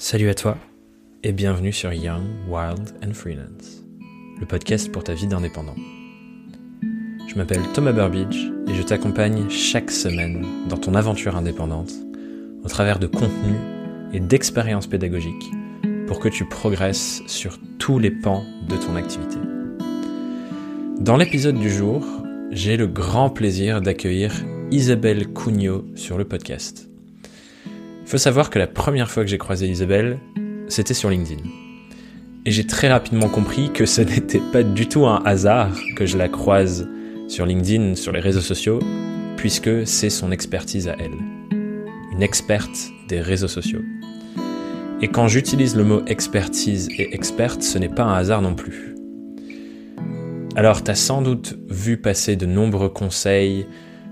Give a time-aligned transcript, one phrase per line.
[0.00, 0.56] Salut à toi
[1.24, 3.82] et bienvenue sur Young, Wild and Freelance,
[4.38, 5.74] le podcast pour ta vie d'indépendant.
[7.26, 11.90] Je m'appelle Thomas Burbidge et je t'accompagne chaque semaine dans ton aventure indépendante
[12.62, 13.58] au travers de contenus
[14.12, 15.50] et d'expériences pédagogiques
[16.06, 19.38] pour que tu progresses sur tous les pans de ton activité.
[21.00, 22.06] Dans l'épisode du jour,
[22.52, 24.32] j'ai le grand plaisir d'accueillir
[24.70, 26.88] Isabelle Cugnot sur le podcast.
[28.08, 30.18] Il faut savoir que la première fois que j'ai croisé Isabelle,
[30.68, 31.42] c'était sur LinkedIn.
[32.46, 36.16] Et j'ai très rapidement compris que ce n'était pas du tout un hasard que je
[36.16, 36.88] la croise
[37.28, 38.78] sur LinkedIn, sur les réseaux sociaux,
[39.36, 41.18] puisque c'est son expertise à elle.
[42.10, 42.78] Une experte
[43.08, 43.82] des réseaux sociaux.
[45.02, 48.94] Et quand j'utilise le mot expertise et experte, ce n'est pas un hasard non plus.
[50.56, 53.66] Alors, tu as sans doute vu passer de nombreux conseils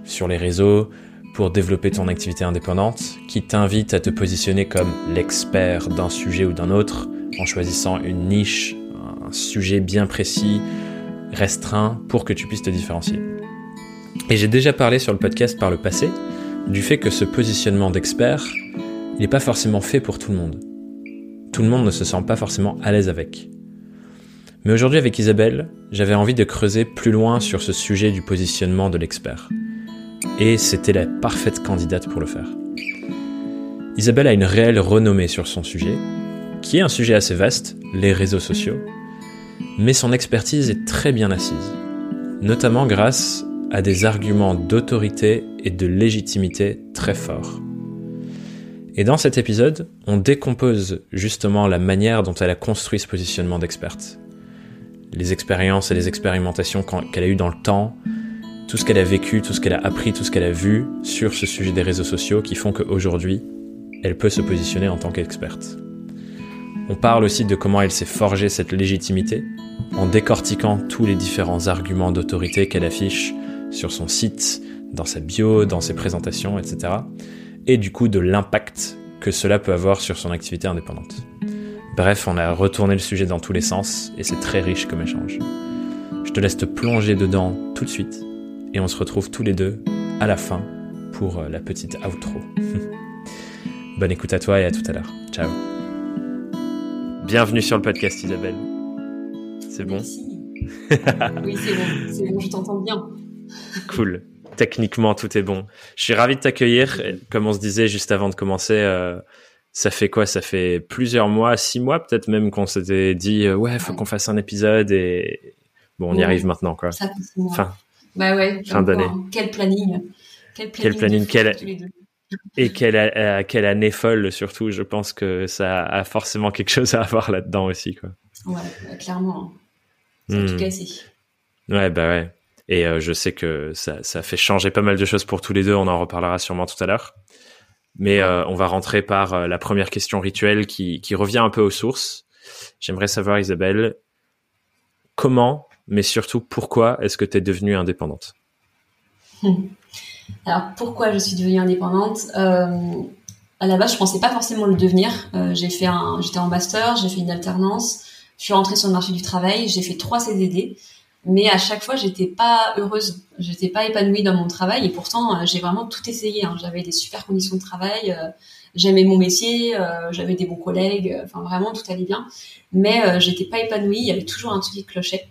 [0.04, 0.90] sur les réseaux,
[1.36, 6.54] pour développer ton activité indépendante, qui t'invite à te positionner comme l'expert d'un sujet ou
[6.54, 8.74] d'un autre, en choisissant une niche,
[9.22, 10.62] un sujet bien précis,
[11.32, 13.20] restreint, pour que tu puisses te différencier.
[14.30, 16.08] Et j'ai déjà parlé sur le podcast par le passé
[16.68, 18.42] du fait que ce positionnement d'expert,
[19.18, 20.58] n'est pas forcément fait pour tout le monde.
[21.52, 23.50] Tout le monde ne se sent pas forcément à l'aise avec.
[24.64, 28.88] Mais aujourd'hui avec Isabelle, j'avais envie de creuser plus loin sur ce sujet du positionnement
[28.88, 29.50] de l'expert
[30.38, 32.48] et c'était la parfaite candidate pour le faire.
[33.96, 35.96] Isabelle a une réelle renommée sur son sujet,
[36.62, 38.76] qui est un sujet assez vaste, les réseaux sociaux,
[39.78, 41.72] mais son expertise est très bien assise,
[42.42, 47.60] notamment grâce à des arguments d'autorité et de légitimité très forts.
[48.94, 53.58] Et dans cet épisode, on décompose justement la manière dont elle a construit ce positionnement
[53.58, 54.18] d'experte.
[55.12, 57.96] Les expériences et les expérimentations qu'elle a eues dans le temps,
[58.68, 60.86] tout ce qu'elle a vécu, tout ce qu'elle a appris, tout ce qu'elle a vu
[61.02, 63.42] sur ce sujet des réseaux sociaux qui font qu'aujourd'hui,
[64.02, 65.78] elle peut se positionner en tant qu'experte.
[66.88, 69.44] On parle aussi de comment elle s'est forgée cette légitimité
[69.96, 73.34] en décortiquant tous les différents arguments d'autorité qu'elle affiche
[73.70, 74.62] sur son site,
[74.92, 76.92] dans sa bio, dans ses présentations, etc.
[77.66, 81.16] Et du coup de l'impact que cela peut avoir sur son activité indépendante.
[81.96, 85.02] Bref, on a retourné le sujet dans tous les sens et c'est très riche comme
[85.02, 85.38] échange.
[86.24, 88.25] Je te laisse te plonger dedans tout de suite
[88.76, 89.82] et on se retrouve tous les deux
[90.20, 90.62] à la fin
[91.14, 92.42] pour euh, la petite outro.
[93.98, 95.10] Bonne écoute à toi et à tout à l'heure.
[95.32, 95.48] Ciao.
[97.24, 98.54] Bienvenue sur le podcast Isabelle.
[99.70, 100.02] C'est bon?
[101.42, 103.08] Oui, c'est bon, c'est bon, je t'entends bien.
[103.88, 104.24] Cool.
[104.56, 105.66] Techniquement, tout est bon.
[105.96, 107.00] Je suis ravi de t'accueillir.
[107.30, 109.18] Comme on se disait juste avant de commencer, euh,
[109.72, 110.26] ça fait quoi?
[110.26, 114.04] Ça fait plusieurs mois, six mois peut-être même qu'on s'était dit euh, ouais, faut qu'on
[114.04, 115.54] fasse un épisode et
[115.98, 116.92] bon, on y arrive maintenant quoi.
[116.92, 117.72] Ça fait Enfin,
[118.16, 118.62] bah ouais.
[118.64, 119.08] Fin d'année.
[119.30, 120.02] Quel planning.
[120.54, 121.26] Quel planning.
[121.26, 121.90] Quel planning.
[122.56, 124.70] Et quelle, quelle année folle surtout.
[124.70, 128.10] Je pense que ça a forcément quelque chose à voir là-dedans aussi, quoi.
[128.46, 128.54] Ouais,
[128.88, 129.52] bah, clairement.
[130.28, 130.56] Ça a tout hmm.
[130.56, 131.02] cassé.
[131.68, 132.32] Ouais, bah ouais.
[132.68, 135.52] Et euh, je sais que ça, ça fait changer pas mal de choses pour tous
[135.52, 135.74] les deux.
[135.74, 137.14] On en reparlera sûrement tout à l'heure.
[137.98, 141.50] Mais euh, on va rentrer par euh, la première question rituelle qui, qui revient un
[141.50, 142.26] peu aux sources.
[142.80, 143.96] J'aimerais savoir, Isabelle,
[145.14, 148.34] comment mais surtout pourquoi est-ce que tu es devenue indépendante?
[150.44, 152.18] Alors pourquoi je suis devenue indépendante?
[152.36, 153.02] Euh,
[153.60, 155.10] À la base, je pensais pas forcément le devenir.
[155.34, 155.88] Euh, j'ai fait
[156.20, 158.04] j'étais en master, j'ai fait une alternance,
[158.38, 160.76] je suis rentrée sur le marché du travail, j'ai fait trois CDD,
[161.24, 165.36] mais à chaque fois, j'étais pas heureuse, j'étais pas épanouie dans mon travail et pourtant,
[165.40, 166.44] euh, j'ai vraiment tout essayé.
[166.44, 166.56] Hein.
[166.60, 168.16] J'avais des super conditions de travail.
[168.74, 169.74] J'aimais mon métier,
[170.10, 172.26] j'avais des bons collègues, enfin vraiment tout allait bien,
[172.72, 174.00] mais j'étais pas épanouie.
[174.00, 175.26] Il y avait toujours un truc qui clochait.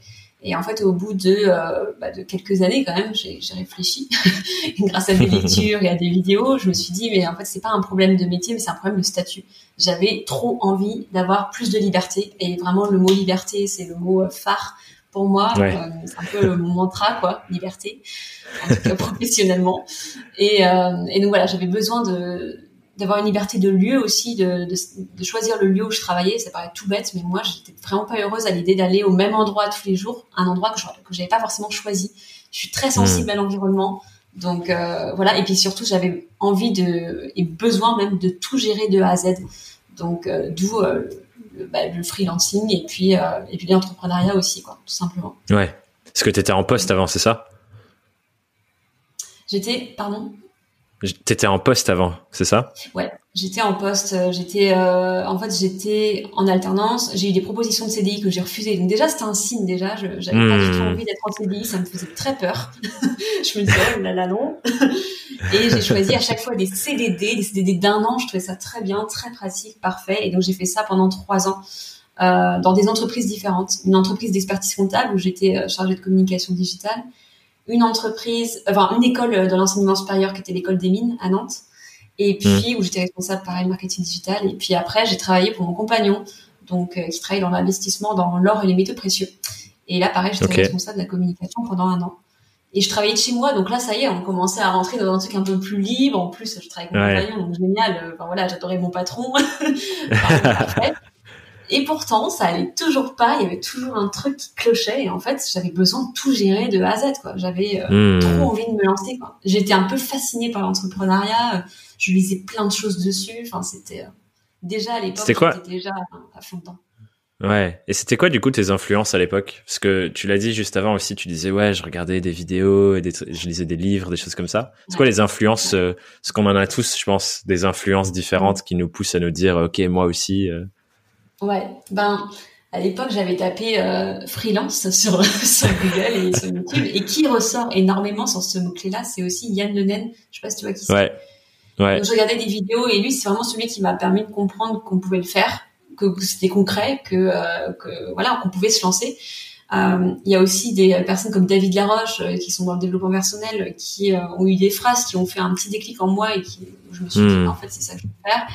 [0.47, 4.07] Et en fait, au bout de, euh, bah, de quelques années, quand même, j'ai réfléchi.
[4.79, 7.45] Grâce à des lectures et à des vidéos, je me suis dit, mais en fait,
[7.45, 9.43] c'est pas un problème de métier, mais c'est un problème de statut.
[9.79, 12.33] J'avais trop envie d'avoir plus de liberté.
[12.39, 14.77] Et vraiment, le mot liberté, c'est le mot euh, phare
[15.11, 15.51] pour moi.
[15.57, 15.71] Euh,
[16.05, 18.03] c'est un peu mon mantra, quoi, liberté,
[18.65, 19.83] en tout cas professionnellement.
[20.37, 22.59] Et, euh, et donc voilà, j'avais besoin de
[22.97, 24.75] d'avoir une liberté de lieu aussi, de, de,
[25.17, 26.39] de, choisir le lieu où je travaillais.
[26.39, 29.33] Ça paraît tout bête, mais moi, j'étais vraiment pas heureuse à l'idée d'aller au même
[29.35, 30.79] endroit tous les jours, un endroit que
[31.13, 32.11] je n'avais pas forcément choisi.
[32.51, 33.31] Je suis très sensible hmm.
[33.31, 34.01] à l'environnement,
[34.35, 35.37] donc euh, voilà.
[35.37, 39.15] Et puis surtout, j'avais envie de et besoin même de tout gérer de A à
[39.17, 39.35] Z.
[39.97, 41.03] Donc euh, d'où euh,
[41.57, 45.35] le, bah, le, freelancing et puis et puis l'entrepreneuriat aussi, quoi, tout simplement.
[45.49, 45.73] Ouais.
[46.07, 47.49] Est-ce que tu étais en poste avant, c'est ça?
[49.47, 50.31] J'étais, pardon?
[51.25, 52.73] T'étais en poste avant, c'est ça?
[52.93, 57.11] Ouais, J'étais en poste, euh, j'étais euh, en fait j'étais en alternance.
[57.15, 58.77] J'ai eu des propositions de CDI que j'ai refusées.
[58.77, 59.97] Donc déjà c'était un signe déjà.
[59.97, 60.87] J'avais pas du tout hmm.
[60.87, 62.71] envie d'être en CDI, ça me faisait très peur.
[62.81, 64.55] je me disais oh là là non.
[65.53, 68.17] et j'ai choisi à chaque fois des CDD, des CDD d'un an.
[68.19, 70.19] Je trouvais ça très bien, très pratique, parfait.
[70.21, 71.59] Et donc j'ai fait ça pendant trois ans
[72.21, 73.79] euh, dans des entreprises différentes.
[73.83, 77.03] Une entreprise d'expertise comptable où j'étais chargée de communication digitale.
[77.67, 81.63] Une entreprise, enfin une école de l'enseignement supérieur qui était l'école des mines à Nantes
[82.17, 82.77] et puis, mmh.
[82.77, 84.45] où j'étais responsable, pareil, marketing digital.
[84.47, 86.23] Et puis après, j'ai travaillé pour mon compagnon,
[86.67, 89.27] donc, euh, qui travaille dans l'investissement dans l'or et les métaux précieux.
[89.87, 92.15] Et là, pareil, j'étais responsable de la communication pendant un an.
[92.73, 94.97] Et je travaillais de chez moi, donc là, ça y est, on commençait à rentrer
[94.97, 96.19] dans un truc un peu plus libre.
[96.19, 98.13] En plus, je travaillais avec mon compagnon, donc génial.
[98.13, 99.33] Enfin voilà, j'adorais mon patron.
[101.69, 103.37] et pourtant, ça allait toujours pas.
[103.39, 105.03] Il y avait toujours un truc qui clochait.
[105.03, 107.19] Et en fait, j'avais besoin de tout gérer de A à Z.
[107.21, 107.33] Quoi.
[107.35, 108.19] J'avais euh, mmh.
[108.19, 109.17] trop envie de me lancer.
[109.17, 109.37] Quoi.
[109.43, 111.65] J'étais un peu fascinée par l'entrepreneuriat
[111.97, 113.37] je lisais plein de choses dessus.
[113.43, 114.09] Enfin, c'était euh,
[114.63, 115.19] déjà à l'époque.
[115.19, 115.91] C'était quoi déjà
[116.35, 116.77] à fond dedans.
[117.43, 117.81] Ouais.
[117.87, 119.61] Et c'était quoi du coup tes influences à l'époque?
[119.65, 122.95] Parce que tu l'as dit juste avant aussi, tu disais ouais, je regardais des vidéos
[122.95, 124.71] et je lisais des livres, des choses comme ça.
[124.87, 128.63] C'est quoi les influences euh, Ce qu'on en a tous, je pense, des influences différentes
[128.63, 130.49] qui nous poussent à nous dire ok, moi aussi.
[131.41, 131.45] Euh.
[131.47, 131.67] Ouais.
[131.91, 132.29] Ben
[132.71, 133.77] à l'époque, j'avais tapé
[134.27, 139.23] freelance sur, sur Google et sur YouTube, et qui ressort énormément sur ce mot-clé-là, c'est
[139.23, 140.11] aussi Yann Lenen.
[140.31, 140.93] Je sais pas si tu vois qui c'est.
[140.93, 141.11] Ouais.
[141.79, 141.97] Ouais.
[141.97, 144.83] Donc, je regardais des vidéos et lui, c'est vraiment celui qui m'a permis de comprendre
[144.83, 145.61] qu'on pouvait le faire,
[145.97, 149.17] que c'était concret, que, euh, que voilà, qu'on pouvait se lancer.
[149.73, 152.79] Euh, il y a aussi des personnes comme David Laroche euh, qui sont dans le
[152.79, 156.07] développement personnel, qui euh, ont eu des phrases qui ont fait un petit déclic en
[156.07, 156.59] moi et qui,
[156.91, 157.47] je me suis dit, hmm.
[157.47, 158.47] en fait, c'est ça que je veux faire.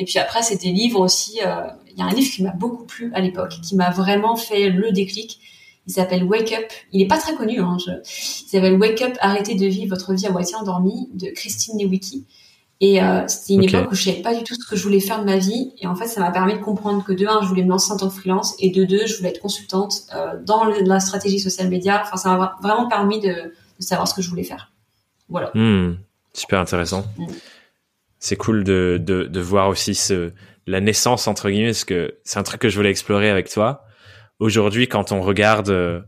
[0.00, 1.40] Et puis après, c'est des livres aussi.
[1.40, 4.70] Il y a un livre qui m'a beaucoup plu à l'époque, qui m'a vraiment fait
[4.70, 5.38] le déclic.
[5.86, 6.72] Il s'appelle Wake Up.
[6.92, 7.60] Il est pas très connu.
[7.60, 7.90] Hein, je...
[7.92, 12.24] Il s'appelle Wake Up, arrêtez de vivre votre vie à moitié endormie de Christine Lewicki.
[12.80, 15.00] Et euh, c'était une époque où je savais pas du tout ce que je voulais
[15.00, 15.72] faire de ma vie.
[15.80, 17.92] Et en fait, ça m'a permis de comprendre que de un, je voulais me lancer
[17.92, 21.40] en tant que freelance, et de deux, je voulais être consultante euh, dans la stratégie
[21.40, 22.00] social média.
[22.02, 24.72] Enfin, ça m'a vraiment permis de, de, savoir ce que je voulais faire.
[25.28, 25.50] Voilà.
[25.54, 25.96] Hmm,
[26.32, 27.04] super intéressant.
[27.18, 27.26] Hmm.
[28.20, 30.32] C'est cool de, de, de, voir aussi ce,
[30.66, 33.82] la naissance entre guillemets, parce que c'est un truc que je voulais explorer avec toi.
[34.38, 36.00] Aujourd'hui, quand on regarde euh,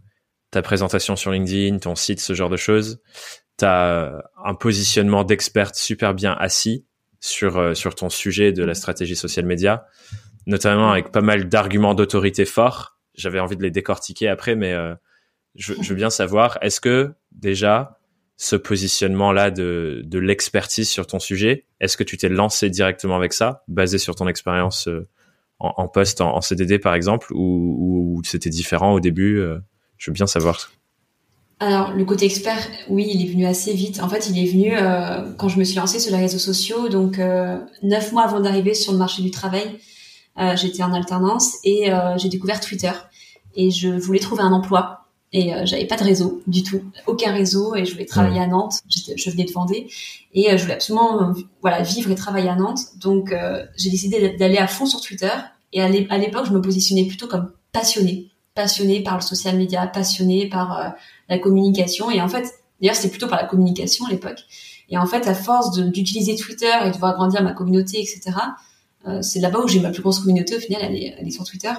[0.51, 3.01] ta présentation sur LinkedIn, ton site, ce genre de choses,
[3.59, 6.87] tu as un positionnement d'experte super bien assis
[7.21, 9.87] sur, euh, sur ton sujet de la stratégie social média,
[10.47, 12.99] notamment avec pas mal d'arguments d'autorité forts.
[13.15, 14.95] J'avais envie de les décortiquer après, mais euh,
[15.55, 17.99] je, je, veux bien savoir, est-ce que déjà
[18.43, 23.63] ce positionnement-là de, l'expertise sur ton sujet, est-ce que tu t'es lancé directement avec ça,
[23.69, 25.09] basé sur ton expérience euh,
[25.59, 29.41] en, poste, en, CDD par exemple, ou, c'était différent au début
[29.97, 30.71] Je veux bien savoir.
[31.63, 32.59] Alors, le côté expert,
[32.89, 34.03] oui, il est venu assez vite.
[34.03, 36.89] En fait, il est venu euh, quand je me suis lancée sur les réseaux sociaux.
[36.89, 39.79] Donc, euh, neuf mois avant d'arriver sur le marché du travail,
[40.41, 42.91] euh, j'étais en alternance et j'ai découvert Twitter.
[43.55, 45.02] Et je voulais trouver un emploi.
[45.35, 47.75] Et j'avais pas de réseau du tout, aucun réseau.
[47.75, 48.81] Et je voulais travailler à Nantes.
[48.89, 49.89] Je venais de Vendée
[50.35, 51.33] et je voulais absolument,
[51.63, 52.81] voilà, vivre et travailler à Nantes.
[52.97, 53.35] Donc,
[53.79, 55.33] j'ai décidé d'aller à fond sur Twitter.
[55.73, 60.49] Et à l'époque, je me positionnais plutôt comme passionnée passionnée par le social media, passionnée
[60.49, 60.95] par
[61.29, 62.11] la communication.
[62.11, 62.45] Et en fait,
[62.81, 64.45] d'ailleurs, c'était plutôt par la communication à l'époque.
[64.91, 68.37] Et en fait, à force d'utiliser Twitter et de voir grandir ma communauté, etc.,
[69.07, 70.57] euh, c'est là-bas où j'ai ma plus grosse communauté.
[70.57, 71.73] Au final, elle est, elle est sur Twitter.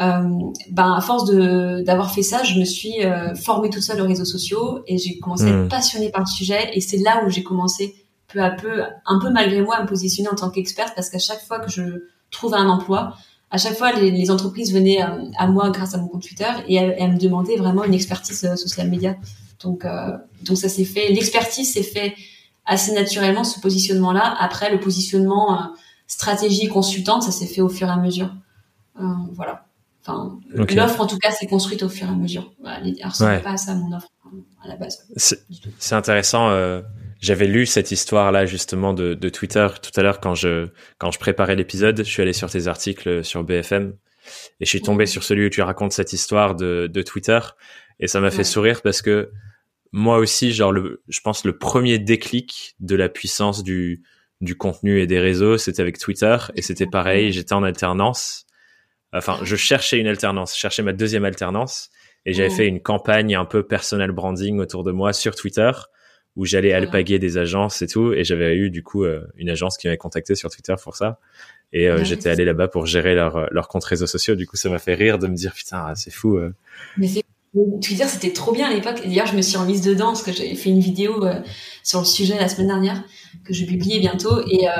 [0.00, 4.00] Euh, ben, à force de d'avoir fait ça, je me suis euh, formée toute seule
[4.00, 5.68] aux réseaux sociaux et j'ai commencé à être hmm.
[5.68, 6.70] passionnée par le sujet.
[6.74, 7.94] Et c'est là où j'ai commencé
[8.28, 11.18] peu à peu, un peu malgré moi, à me positionner en tant qu'experte parce qu'à
[11.18, 11.82] chaque fois que je
[12.30, 13.14] trouvais un emploi,
[13.50, 16.50] à chaque fois, les, les entreprises venaient à, à, moi grâce à mon compte Twitter
[16.68, 19.16] et elles, me demandaient vraiment une expertise euh, social media.
[19.62, 21.08] Donc, euh, donc ça s'est fait.
[21.12, 22.14] L'expertise s'est fait
[22.64, 24.36] assez naturellement ce positionnement-là.
[24.38, 25.66] Après, le positionnement euh,
[26.06, 28.32] stratégie consultante, ça s'est fait au fur et à mesure.
[29.00, 29.66] Euh, voilà.
[30.02, 32.52] Enfin, l'offre en tout cas s'est construite au fur et à mesure.
[32.60, 34.08] Voilà, ressemble pas ça mon offre
[34.64, 35.06] à la base.
[35.16, 36.50] C'est intéressant.
[36.50, 36.80] Euh,
[37.20, 41.18] j'avais lu cette histoire-là justement de, de, Twitter tout à l'heure quand je quand je
[41.18, 41.98] préparais l'épisode.
[41.98, 43.94] Je suis allé sur tes articles sur BFM
[44.60, 47.40] et je suis tombé sur celui où tu racontes cette histoire de, de Twitter
[47.98, 49.30] et ça m'a fait sourire parce que
[49.92, 54.02] moi aussi, genre le, je pense le premier déclic de la puissance du
[54.40, 57.30] du contenu et des réseaux, c'était avec Twitter et c'était pareil.
[57.32, 58.46] J'étais en alternance.
[59.12, 61.90] Enfin, je cherchais une alternance, je cherchais ma deuxième alternance
[62.26, 65.70] et j'avais fait une campagne un peu personnel branding autour de moi sur Twitter
[66.36, 68.12] où j'allais alpaguer des agences et tout.
[68.12, 71.18] Et j'avais eu du coup euh, une agence qui m'avait contacté sur Twitter pour ça.
[71.72, 74.34] Et euh, j'étais allé là-bas pour gérer leurs leur comptes réseaux sociaux.
[74.34, 76.36] Du coup, ça m'a fait rire de me dire putain, c'est fou.
[76.36, 76.54] Euh.
[76.96, 79.02] Mais c'est Twitter, c'était trop bien à l'époque.
[79.04, 81.40] D'ailleurs, je me suis remise dedans parce que j'avais fait une vidéo euh,
[81.82, 83.02] sur le sujet la semaine dernière
[83.44, 84.72] que je publiais bientôt et, euh,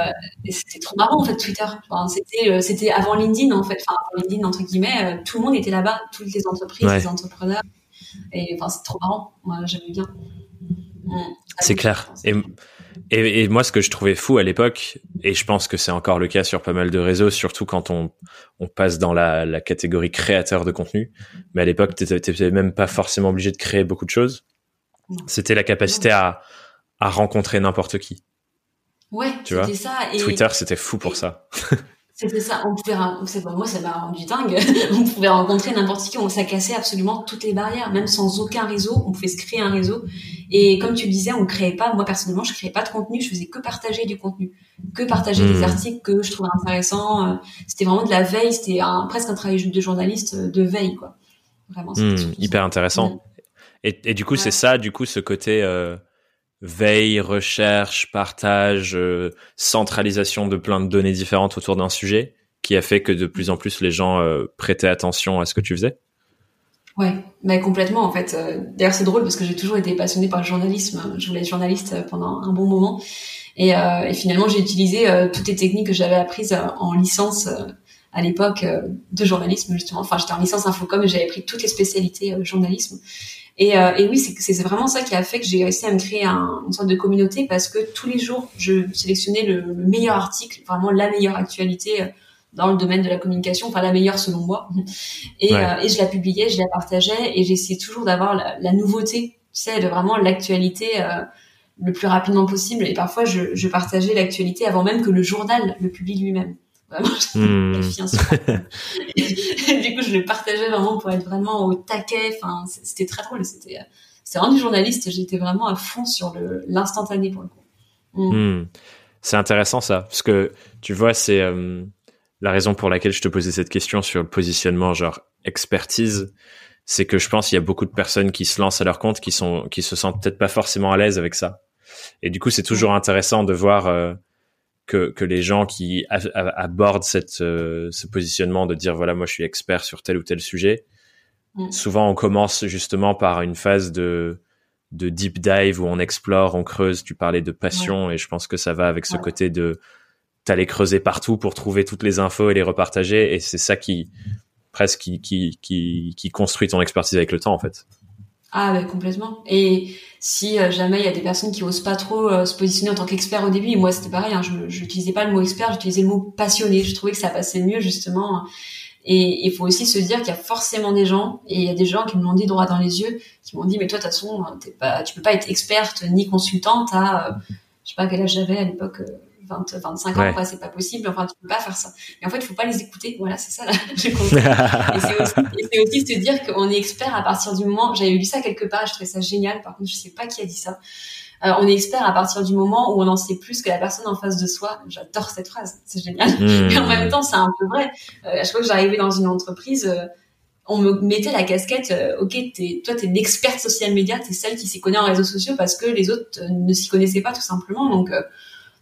[0.44, 1.64] et c'était trop marrant en fait Twitter.
[1.88, 5.44] Enfin, c'était euh, c'était avant LinkedIn en fait, enfin avant LinkedIn entre guillemets, tout le
[5.44, 7.62] monde était là-bas, toutes les entreprises, les entrepreneurs
[8.32, 9.32] et enfin c'est trop marrant.
[9.44, 10.06] Moi, j'aimais bien.
[11.04, 11.16] Mm.
[11.58, 12.12] C'est clair.
[12.24, 12.34] Et
[13.10, 15.90] et, et, moi, ce que je trouvais fou à l'époque, et je pense que c'est
[15.90, 18.12] encore le cas sur pas mal de réseaux, surtout quand on,
[18.58, 21.12] on passe dans la, la catégorie créateur de contenu,
[21.54, 24.44] mais à l'époque, tu n'étais même pas forcément obligé de créer beaucoup de choses.
[25.26, 26.40] C'était la capacité à,
[27.00, 28.24] à rencontrer n'importe qui.
[29.10, 29.72] Ouais, tu vois?
[29.74, 30.18] Ça, et...
[30.18, 31.48] Twitter, c'était fou pour ça.
[32.20, 32.62] C'était ça.
[32.66, 32.96] On pouvait,
[33.56, 34.58] moi, ça m'a rendu dingue.
[34.92, 36.18] on pouvait rencontrer n'importe qui.
[36.18, 38.92] On s'est cassé absolument toutes les barrières, même sans aucun réseau.
[39.06, 40.04] On pouvait se créer un réseau.
[40.50, 41.94] Et comme tu le disais, on créait pas.
[41.94, 43.22] Moi personnellement, je créais pas de contenu.
[43.22, 44.52] Je faisais que partager du contenu,
[44.94, 45.64] que partager des hmm.
[45.64, 47.26] articles que je trouvais intéressants.
[47.26, 47.36] Euh,
[47.66, 48.52] c'était vraiment de la veille.
[48.52, 51.16] C'était presque un travail de journaliste euh, de veille, quoi.
[51.70, 51.92] Vraiment.
[51.96, 53.22] Hmm, hyper intéressant.
[53.82, 55.62] Et, et, du coup, c'est ça, du coup, ce côté.
[55.62, 55.96] Euh
[56.62, 62.82] veille, recherche, partage, euh, centralisation de plein de données différentes autour d'un sujet qui a
[62.82, 65.74] fait que de plus en plus les gens euh, prêtaient attention à ce que tu
[65.74, 65.98] faisais?
[66.98, 68.34] Ouais, mais complètement en fait.
[68.34, 71.14] Euh, d'ailleurs, c'est drôle parce que j'ai toujours été passionnée par le journalisme.
[71.18, 73.00] Je voulais être journaliste pendant un bon moment.
[73.56, 77.48] Et, et finalement, j'ai utilisé toutes les techniques que j'avais apprises en licence
[78.12, 80.00] à l'époque de journalisme justement.
[80.00, 83.00] Enfin, j'étais en licence infocom et j'avais pris toutes les spécialités journalisme.
[83.60, 85.98] Et, euh, et oui, c'est vraiment ça qui a fait que j'ai réussi à me
[85.98, 89.86] créer un, une sorte de communauté parce que tous les jours, je sélectionnais le, le
[89.86, 92.06] meilleur article, vraiment la meilleure actualité euh,
[92.54, 94.70] dans le domaine de la communication, enfin la meilleure selon moi.
[95.40, 98.72] Et, euh, et je la publiais, je la partageais et j'essayais toujours d'avoir la, la,
[98.72, 101.22] nouveauté, tu sais, de vraiment l'actualité euh,
[101.82, 102.86] le plus rapidement possible.
[102.86, 106.56] Et parfois, je, je partageais l'actualité avant même que le journal le publie lui-même.
[106.90, 107.72] Vraiment, hmm.
[109.82, 112.36] du coup, je le partageais vraiment pour être vraiment au taquet.
[112.36, 113.44] Enfin, c'était très drôle.
[113.44, 113.78] C'était,
[114.24, 115.08] c'est vraiment du journaliste.
[115.08, 117.64] J'étais vraiment à fond sur le l'instantané pour le coup.
[118.14, 118.34] Hmm.
[118.34, 118.66] Hmm.
[119.22, 121.84] C'est intéressant ça, parce que tu vois, c'est euh,
[122.40, 126.32] la raison pour laquelle je te posais cette question sur le positionnement, genre expertise.
[126.86, 128.98] C'est que je pense qu'il y a beaucoup de personnes qui se lancent à leur
[128.98, 131.60] compte, qui sont, qui se sentent peut-être pas forcément à l'aise avec ça.
[132.22, 133.86] Et du coup, c'est toujours intéressant de voir.
[133.86, 134.14] Euh,
[134.90, 139.32] que, que les gens qui abordent cette, euh, ce positionnement de dire voilà moi je
[139.32, 140.84] suis expert sur tel ou tel sujet,
[141.54, 141.70] mm.
[141.70, 144.42] souvent on commence justement par une phase de
[144.90, 147.04] de deep dive où on explore, on creuse.
[147.04, 149.78] Tu parlais de passion et je pense que ça va avec ce côté de
[150.44, 154.10] t'aller creuser partout pour trouver toutes les infos et les repartager et c'est ça qui
[154.72, 157.86] presque qui, qui, qui, qui construit ton expertise avec le temps en fait.
[158.52, 159.42] Ah ben complètement.
[159.46, 162.56] Et si euh, jamais il y a des personnes qui osent pas trop euh, se
[162.56, 165.40] positionner en tant qu'expert au début, moi c'était pareil, hein, je n'utilisais pas le mot
[165.40, 166.82] expert, j'utilisais le mot passionné.
[166.82, 168.44] Je trouvais que ça passait mieux justement.
[169.04, 171.70] Et il faut aussi se dire qu'il y a forcément des gens, et il y
[171.70, 173.86] a des gens qui me l'ont dit droit dans les yeux, qui m'ont dit mais
[173.86, 177.32] toi de toute façon t'es pas, tu peux pas être experte ni consultante à, euh,
[177.84, 179.00] je sais pas quel âge j'avais à l'époque.
[179.50, 181.08] 20, 25 ans, quoi, c'est pas possible.
[181.08, 181.92] Enfin, tu peux pas faire ça.
[182.20, 183.16] Mais en fait, il faut pas les écouter.
[183.18, 184.36] Voilà, c'est ça, là, j'ai compris.
[184.36, 188.24] et c'est aussi, aussi, se dire qu'on est expert à partir du moment, j'avais lu
[188.24, 189.60] ça quelque part, je trouvais ça génial.
[189.62, 190.78] Par contre, je sais pas qui a dit ça.
[191.44, 193.78] Euh, on est expert à partir du moment où on en sait plus que la
[193.78, 194.80] personne en face de soi.
[194.88, 196.28] J'adore cette phrase, c'est génial.
[196.28, 196.70] Mmh.
[196.70, 197.90] Et en même temps, c'est un peu vrai.
[198.26, 200.06] Euh, à chaque fois que j'arrivais dans une entreprise, euh,
[200.66, 204.34] on me mettait la casquette, euh, ok, es, toi t'es une experte social media, t'es
[204.34, 207.32] celle qui s'y connaît en réseaux sociaux parce que les autres ne s'y connaissaient pas
[207.32, 207.88] tout simplement.
[207.88, 208.10] Donc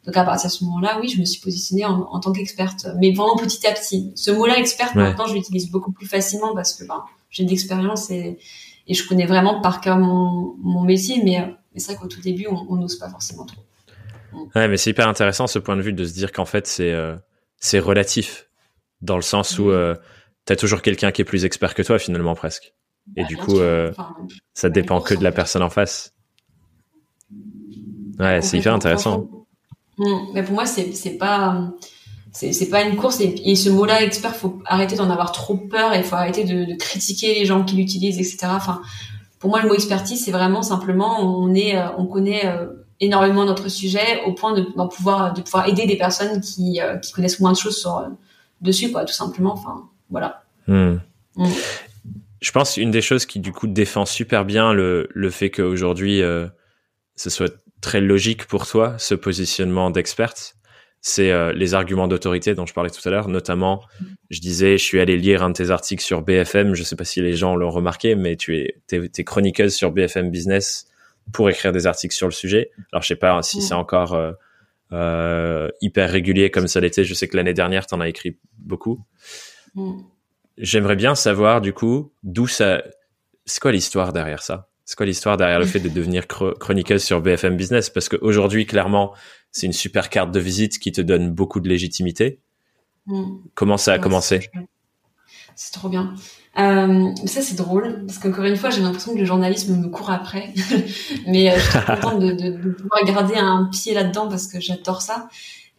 [0.08, 3.12] donc à partir de ce moment-là, oui, je me suis positionnée en, tant qu'experte, mais
[3.12, 4.10] vraiment petit à petit.
[4.14, 8.10] Ce mot-là, experte, maintenant, je l'utilise beaucoup plus facilement parce que ben, j'ai de l'expérience
[8.10, 8.38] et,
[8.86, 12.22] et je connais vraiment par cœur mon, mon métier, mais, mais c'est vrai qu'au tout
[12.22, 13.60] début, on n'ose pas forcément trop.
[14.54, 16.90] Ouais, mais c'est hyper intéressant ce point de vue de se dire qu'en fait, c'est
[16.90, 17.14] euh,
[17.58, 18.48] c'est relatif,
[19.02, 19.94] dans le sens où euh,
[20.46, 22.72] tu as toujours quelqu'un qui est plus expert que toi, finalement, presque.
[23.14, 23.92] Et bah, du coup, euh,
[24.54, 26.14] ça dépend que de la personne en face.
[28.18, 29.37] Ouais, c'est hyper intéressant.
[29.98, 30.16] Mm.
[30.34, 31.70] Mais pour moi, c'est c'est pas
[32.32, 36.02] c'est pas une course et, ce mot-là expert faut arrêter d'en avoir trop peur et
[36.02, 38.80] faut arrêter de, de critiquer les gens qui l'utilisent etc enfin
[39.38, 42.66] pour moi le mot expertise c'est vraiment simplement on est euh, on connaît euh,
[43.00, 46.96] énormément notre sujet au point de, de, pouvoir de pouvoir aider des personnes qui euh,
[46.98, 48.06] qui connaissent moins de choses sur
[48.60, 50.96] dessus quoi tout simplement enfin voilà mm.
[51.36, 51.46] Mm.
[52.40, 56.20] je pense une des choses qui du coup défend super bien le le fait qu'aujourd'hui
[57.16, 60.58] ce soit très logique pour toi, ce positionnement d'experte
[61.00, 63.28] c'est euh, les arguments d'autorité dont je parlais tout à l'heure.
[63.28, 63.82] Notamment,
[64.30, 66.74] je disais, je suis allé lire un de tes articles sur BFM.
[66.74, 70.30] Je sais pas si les gens l'ont remarqué, mais tu es, t'es, chroniqueuse sur BFM
[70.30, 70.86] Business
[71.32, 72.70] pour écrire des articles sur le sujet.
[72.92, 74.32] Alors, je sais pas si c'est encore euh,
[74.92, 77.04] euh, hyper régulier comme ça l'était.
[77.04, 79.04] Je sais que l'année dernière, tu en as écrit beaucoup.
[80.56, 82.82] J'aimerais bien savoir, du coup, d'où ça,
[83.44, 84.67] c'est quoi l'histoire derrière ça?
[84.88, 87.90] C'est quoi l'histoire derrière le fait de devenir chroniqueuse sur BFM Business?
[87.90, 89.12] Parce qu'aujourd'hui, clairement,
[89.52, 92.40] c'est une super carte de visite qui te donne beaucoup de légitimité.
[93.04, 93.36] Mm.
[93.52, 94.48] Comment ça a commencé?
[95.54, 96.14] C'est trop bien.
[96.58, 100.10] Euh, ça c'est drôle parce qu'encore une fois j'ai l'impression que le journalisme me court
[100.10, 100.54] après,
[101.26, 104.58] mais euh, je suis contente de, de, de, pouvoir garder un pied là-dedans parce que
[104.58, 105.28] j'adore ça.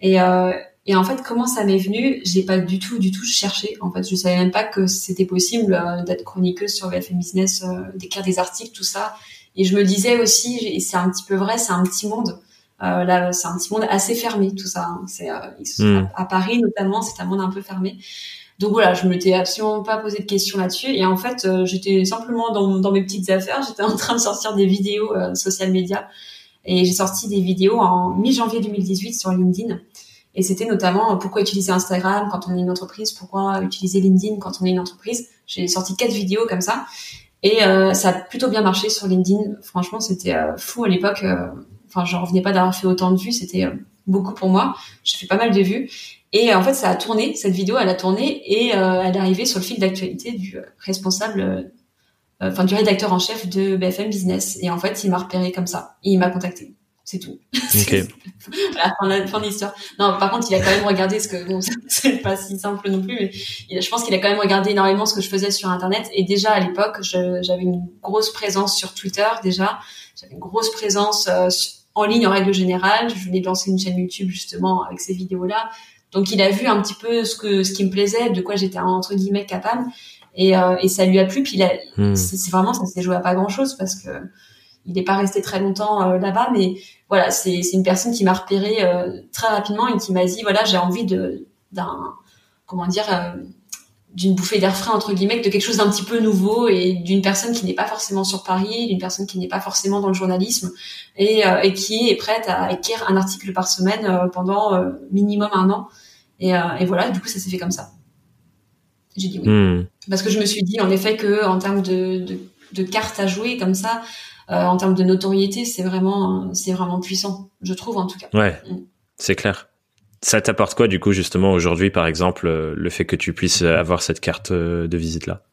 [0.01, 0.53] Et, euh,
[0.89, 3.77] et en fait comment ça m'est venu, j'ai pas du tout du tout cherché.
[3.79, 7.63] En fait je savais même pas que c'était possible euh, d'être chroniqueuse sur BFM Business,
[7.63, 9.13] euh, d'écrire des articles tout ça.
[9.55, 12.39] Et je me disais aussi, et c'est un petit peu vrai, c'est un petit monde.
[12.81, 14.87] Euh, là, c'est un petit monde assez fermé, tout ça.
[14.89, 15.03] Hein.
[15.05, 16.07] C'est hmm.
[16.15, 17.99] à, à, Paris notamment, c'est un monde un peu fermé.
[18.57, 20.87] Donc voilà, je m'étais absolument pas posé de questions là-dessus.
[20.95, 23.61] Et en fait, j'étais simplement dans, dans, mes petites affaires.
[23.61, 26.07] J'étais en train de sortir des vidéos social media.
[26.65, 29.79] Et j'ai sorti des vidéos en mi-janvier 2018 sur LinkedIn.
[30.35, 34.37] Et c'était notamment euh, pourquoi utiliser Instagram quand on est une entreprise, pourquoi utiliser LinkedIn
[34.39, 35.29] quand on est une entreprise.
[35.47, 36.85] J'ai sorti quatre vidéos comme ça.
[37.41, 39.55] Et euh, ça a plutôt bien marché sur LinkedIn.
[39.61, 41.23] Franchement, c'était fou à l'époque.
[41.87, 43.31] Enfin, je revenais pas d'avoir fait autant de vues.
[43.31, 43.67] C'était
[44.07, 44.75] beaucoup pour moi.
[45.03, 45.89] J'ai fait pas mal de vues.
[46.31, 49.19] Et en fait, ça a tourné, cette vidéo, elle a tourné et euh, elle est
[49.19, 51.63] arrivée sur le fil d'actualité du euh, responsable, euh,
[52.51, 54.59] enfin du rédacteur en chef de BFM Business.
[54.61, 55.97] Et en fait, il m'a repéré comme ça.
[56.03, 56.75] Et il m'a contacté.
[57.11, 57.39] C'est tout.
[57.81, 58.03] Okay.
[58.99, 59.73] voilà, fin de l'histoire.
[59.97, 62.87] Non, par contre, il a quand même regardé ce que, bon, c'est pas si simple
[62.87, 63.31] non plus, mais
[63.67, 66.07] il, je pense qu'il a quand même regardé énormément ce que je faisais sur Internet.
[66.13, 69.79] Et déjà, à l'époque, j'avais une grosse présence sur Twitter, déjà.
[70.21, 71.27] J'avais une grosse présence
[71.95, 73.09] en ligne en règle générale.
[73.09, 75.71] Je venais de lancer une chaîne YouTube, justement, avec ces vidéos-là.
[76.11, 78.55] Donc il a vu un petit peu ce que ce qui me plaisait, de quoi
[78.55, 79.85] j'étais entre guillemets capable,
[80.35, 81.41] et, euh, et ça lui a plu.
[81.41, 82.15] Puis il hmm.
[82.15, 84.09] c'est vraiment ça s'est joué à pas grand chose parce que
[84.89, 86.75] il n'est pas resté très longtemps euh, là-bas, mais
[87.07, 90.65] voilà, c'est une personne qui m'a repéré euh, très rapidement et qui m'a dit voilà
[90.65, 92.15] j'ai envie de d'un
[92.65, 93.05] comment dire
[94.13, 97.21] d'une bouffée d'air frais entre guillemets, de quelque chose d'un petit peu nouveau et d'une
[97.21, 100.13] personne qui n'est pas forcément sur Paris, d'une personne qui n'est pas forcément dans le
[100.13, 100.71] journalisme
[101.15, 105.87] et, et qui est prête à écrire un article par semaine pendant minimum un an.
[106.39, 107.91] Et, euh, et voilà, du coup, ça s'est fait comme ça.
[109.17, 109.49] J'ai dit oui.
[109.49, 109.87] Hmm.
[110.09, 112.39] Parce que je me suis dit, en effet, que en termes de, de,
[112.73, 114.03] de cartes à jouer comme ça, euh,
[114.49, 118.27] en termes de notoriété, c'est vraiment, c'est vraiment puissant, je trouve en tout cas.
[118.33, 118.77] Ouais, hmm.
[119.17, 119.69] c'est clair.
[120.21, 123.61] Ça t'apporte quoi du coup justement aujourd'hui, par exemple, euh, le fait que tu puisses
[123.61, 125.43] avoir cette carte de visite là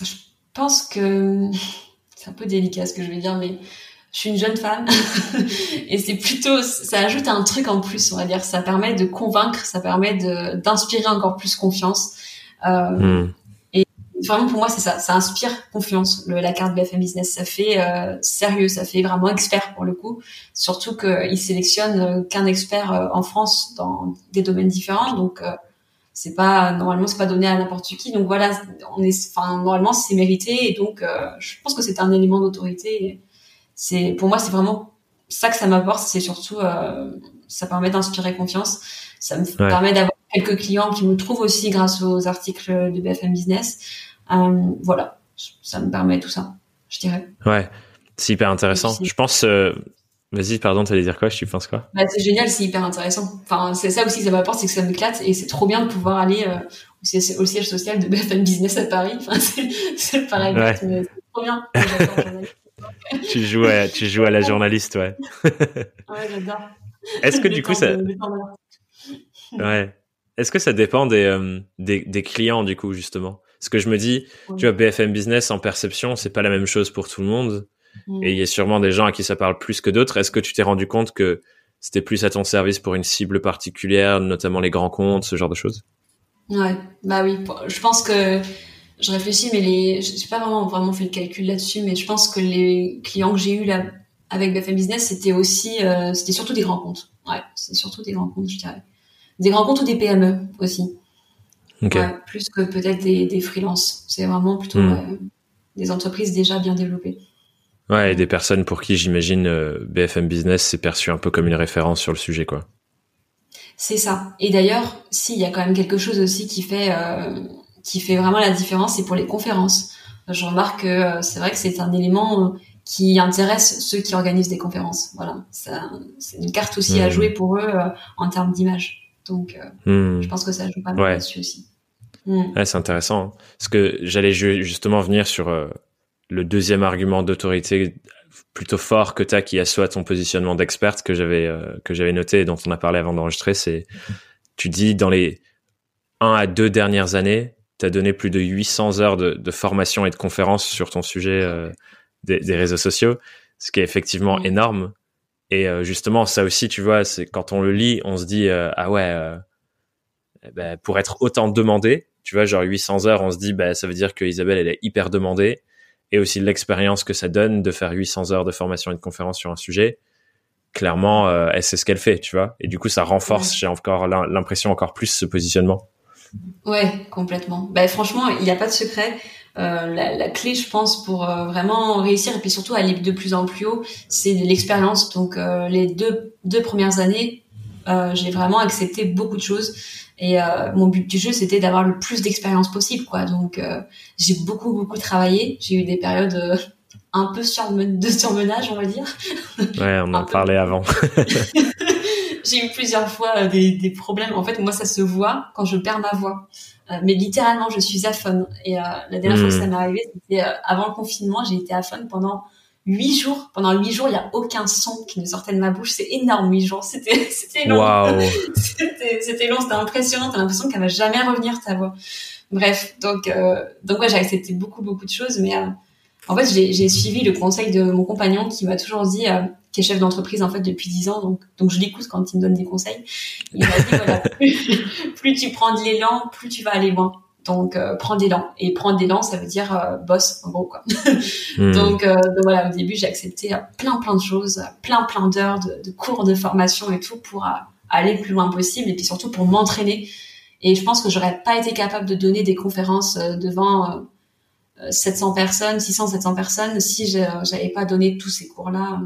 [0.00, 0.14] Je
[0.54, 1.50] pense que
[2.16, 3.58] c'est un peu délicat ce que je vais dire, mais
[4.12, 4.86] je suis une jeune femme
[5.88, 9.04] et c'est plutôt ça ajoute un truc en plus on va dire ça permet de
[9.04, 10.14] convaincre ça permet
[10.56, 12.16] d'inspirer encore plus confiance
[12.66, 13.34] euh, hmm.
[14.26, 14.98] Vraiment pour moi c'est ça.
[14.98, 16.24] Ça inspire confiance.
[16.26, 18.68] Le, la carte BFM Business ça fait euh, sérieux.
[18.68, 20.20] Ça fait vraiment expert pour le coup.
[20.54, 25.14] Surtout qu'il sélectionne euh, qu'un expert euh, en France dans des domaines différents.
[25.14, 25.52] Donc euh,
[26.12, 28.12] c'est pas normalement c'est pas donné à n'importe qui.
[28.12, 28.50] Donc voilà
[28.96, 30.70] on est enfin normalement c'est mérité.
[30.70, 31.04] Et donc
[31.38, 33.20] je pense que c'est un élément d'autorité.
[33.74, 34.92] C'est pour moi c'est vraiment
[35.28, 36.00] ça que ça m'apporte.
[36.00, 37.12] C'est surtout euh,
[37.46, 38.80] ça permet d'inspirer confiance.
[39.20, 43.32] Ça me permet d'avoir quelques clients qui me trouvent aussi grâce aux articles de BFM
[43.32, 43.78] Business.
[43.78, 44.07] euh,
[44.82, 46.54] voilà ça me permet tout ça
[46.88, 47.68] je dirais ouais
[48.16, 49.72] c'est hyper intéressant je pense euh...
[50.30, 51.30] Vas-y, pardon, t'allais dire quoi?
[51.30, 51.88] Je penses quoi?
[51.94, 53.40] Bah, C'est génial, c'est hyper intéressant.
[53.44, 55.90] Enfin, c'est ça aussi ça m'apporte, c'est que ça m'éclate et c'est trop bien de
[55.90, 56.58] pouvoir aller euh,
[57.38, 59.12] au, siège social de BFM Business à Paris.
[59.16, 59.40] Enfin,
[59.96, 60.76] c'est pareil, ouais.
[60.76, 61.66] c'est trop bien
[63.30, 65.16] tu joues à, tu joues à la journaliste, ouais.
[65.44, 66.60] ouais, j'adore.
[67.22, 67.96] Est-ce que du coup ça,
[69.52, 69.94] ouais.
[70.36, 73.40] Est-ce que ça dépend des, euh, des, des clients du coup justement?
[73.60, 76.66] Parce que je me dis, tu vois, BFM Business en perception, c'est pas la même
[76.66, 77.66] chose pour tout le monde,
[78.06, 78.22] mm.
[78.22, 80.16] et il y a sûrement des gens à qui ça parle plus que d'autres.
[80.16, 81.40] Est-ce que tu t'es rendu compte que
[81.80, 85.48] c'était plus à ton service pour une cible particulière, notamment les grands comptes, ce genre
[85.48, 85.82] de choses?
[86.48, 87.38] Ouais, bah oui.
[87.66, 88.40] Je pense que
[89.00, 92.06] je réfléchis, mais les, je n'ai pas vraiment vraiment fait le calcul là-dessus, mais je
[92.06, 93.84] pense que les clients que j'ai eu là
[94.30, 97.10] avec BFM Business, c'était aussi, euh, c'était surtout des grands comptes.
[97.26, 98.82] Ouais, c'est surtout des grands comptes, je dirais.
[99.38, 100.97] Des grands comptes ou des PME aussi.
[101.82, 102.00] Okay.
[102.00, 104.04] Ouais, plus que peut-être des, des freelances.
[104.08, 105.18] C'est vraiment plutôt hmm.
[105.76, 107.18] des entreprises déjà bien développées.
[107.88, 111.46] Ouais, et des personnes pour qui j'imagine euh, BFM Business c'est perçu un peu comme
[111.46, 112.66] une référence sur le sujet, quoi.
[113.76, 114.34] C'est ça.
[114.40, 117.40] Et d'ailleurs, si il y a quand même quelque chose aussi qui fait euh,
[117.82, 119.94] qui fait vraiment la différence, c'est pour les conférences.
[120.28, 124.14] Je remarque que euh, c'est vrai que c'est un élément euh, qui intéresse ceux qui
[124.14, 125.12] organisent des conférences.
[125.14, 127.10] Voilà, c'est une carte aussi à hmm.
[127.10, 129.14] jouer pour eux euh, en termes d'image.
[129.26, 130.20] Donc, hmm.
[130.20, 131.67] je pense que ça joue pas mal là-dessus aussi.
[132.28, 132.52] Hmm.
[132.54, 133.22] Ouais, c'est intéressant.
[133.22, 133.32] Hein.
[133.58, 135.48] Parce que j'allais justement venir sur
[136.28, 137.94] le deuxième argument d'autorité
[138.52, 141.50] plutôt fort que tu as qui assoit ton positionnement d'experte que j'avais
[141.84, 143.54] que j'avais noté et dont on a parlé avant d'enregistrer.
[143.54, 143.86] C'est
[144.56, 145.40] tu dis dans les
[146.20, 150.04] un à deux dernières années, tu as donné plus de 800 heures de, de formation
[150.04, 151.70] et de conférences sur ton sujet euh,
[152.24, 153.18] des, des, réseaux sociaux,
[153.58, 154.92] ce qui est effectivement énorme.
[155.50, 158.90] Et justement, ça aussi, tu vois, c'est quand on le lit, on se dit ah
[158.90, 159.38] ouais,
[160.52, 163.86] ben, pour être autant demandé, tu vois, genre 800 heures, on se dit bah ça
[163.86, 165.62] veut dire que Isabelle elle est hyper demandée
[166.12, 169.38] et aussi l'expérience que ça donne de faire 800 heures de formation et de conférence
[169.38, 169.98] sur un sujet.
[170.74, 172.54] Clairement, euh, elle sait ce qu'elle fait, tu vois.
[172.60, 175.88] Et du coup, ça renforce, j'ai encore l'impression encore plus ce positionnement.
[176.66, 177.66] Ouais, complètement.
[177.72, 179.14] Bah, franchement, il n'y a pas de secret.
[179.56, 183.10] Euh, la, la, clé, je pense, pour euh, vraiment réussir et puis surtout aller de
[183.10, 185.08] plus en plus haut, c'est l'expérience.
[185.14, 187.44] Donc, euh, les deux, deux premières années,
[188.12, 189.74] j'ai vraiment accepté beaucoup de choses.
[190.18, 193.24] Et euh, mon but du jeu, c'était d'avoir le plus d'expérience possible, quoi.
[193.24, 193.80] Donc, euh,
[194.18, 195.58] j'ai beaucoup, beaucoup travaillé.
[195.60, 196.56] J'ai eu des périodes euh,
[197.12, 199.04] un peu de surmenage, on va dire.
[199.58, 200.82] Ouais, on en parlait avant.
[202.44, 204.34] j'ai eu plusieurs fois des, des, problèmes.
[204.34, 206.48] En fait, moi, ça se voit quand je perds ma voix.
[207.04, 208.46] mais littéralement, je suis aphone.
[208.64, 209.70] Et la dernière fois que ça hmm.
[209.70, 211.44] m'est arrivé, c'était avant le confinement.
[211.44, 212.44] J'ai été aphone pendant
[212.88, 213.50] huit jours.
[213.54, 215.92] Pendant huit jours, il y a aucun son qui ne sortait de ma bouche.
[215.92, 216.82] C'est énorme, huit jours.
[216.82, 217.84] C'était, c'était long.
[218.56, 220.30] c'était, c'était long, c'était impressionnant.
[220.30, 221.94] T'as l'impression qu'elle va jamais revenir ta voix.
[222.50, 225.66] Bref, donc, euh, donc ouais, j'ai accepté beaucoup, beaucoup de choses, mais euh,
[226.28, 229.42] en fait, j'ai, j'ai suivi le conseil de mon compagnon qui m'a toujours dit, euh,
[229.70, 232.38] qui est chef d'entreprise en fait depuis dix ans, donc donc je l'écoute quand il
[232.38, 233.04] me donne des conseils.
[233.52, 237.12] Il m'a dit voilà, plus, plus tu prends de l'élan, plus tu vas aller loin.
[237.48, 238.50] Donc, euh, prends des l'élan.
[238.58, 240.82] Et prendre l'élan, ça veut dire euh, boss, en gros, quoi.
[241.56, 241.72] Hmm.
[241.72, 245.28] donc, euh, donc, voilà, au début, j'ai accepté euh, plein, plein de choses, plein, plein
[245.28, 247.44] d'heures de, de, cours de formation et tout pour
[247.88, 250.08] aller le plus loin possible et puis surtout pour m'entraîner.
[250.60, 254.06] Et je pense que j'aurais pas été capable de donner des conférences devant
[254.90, 259.00] 700 personnes, 600, 700 personnes si j'avais pas donné tous ces cours-là.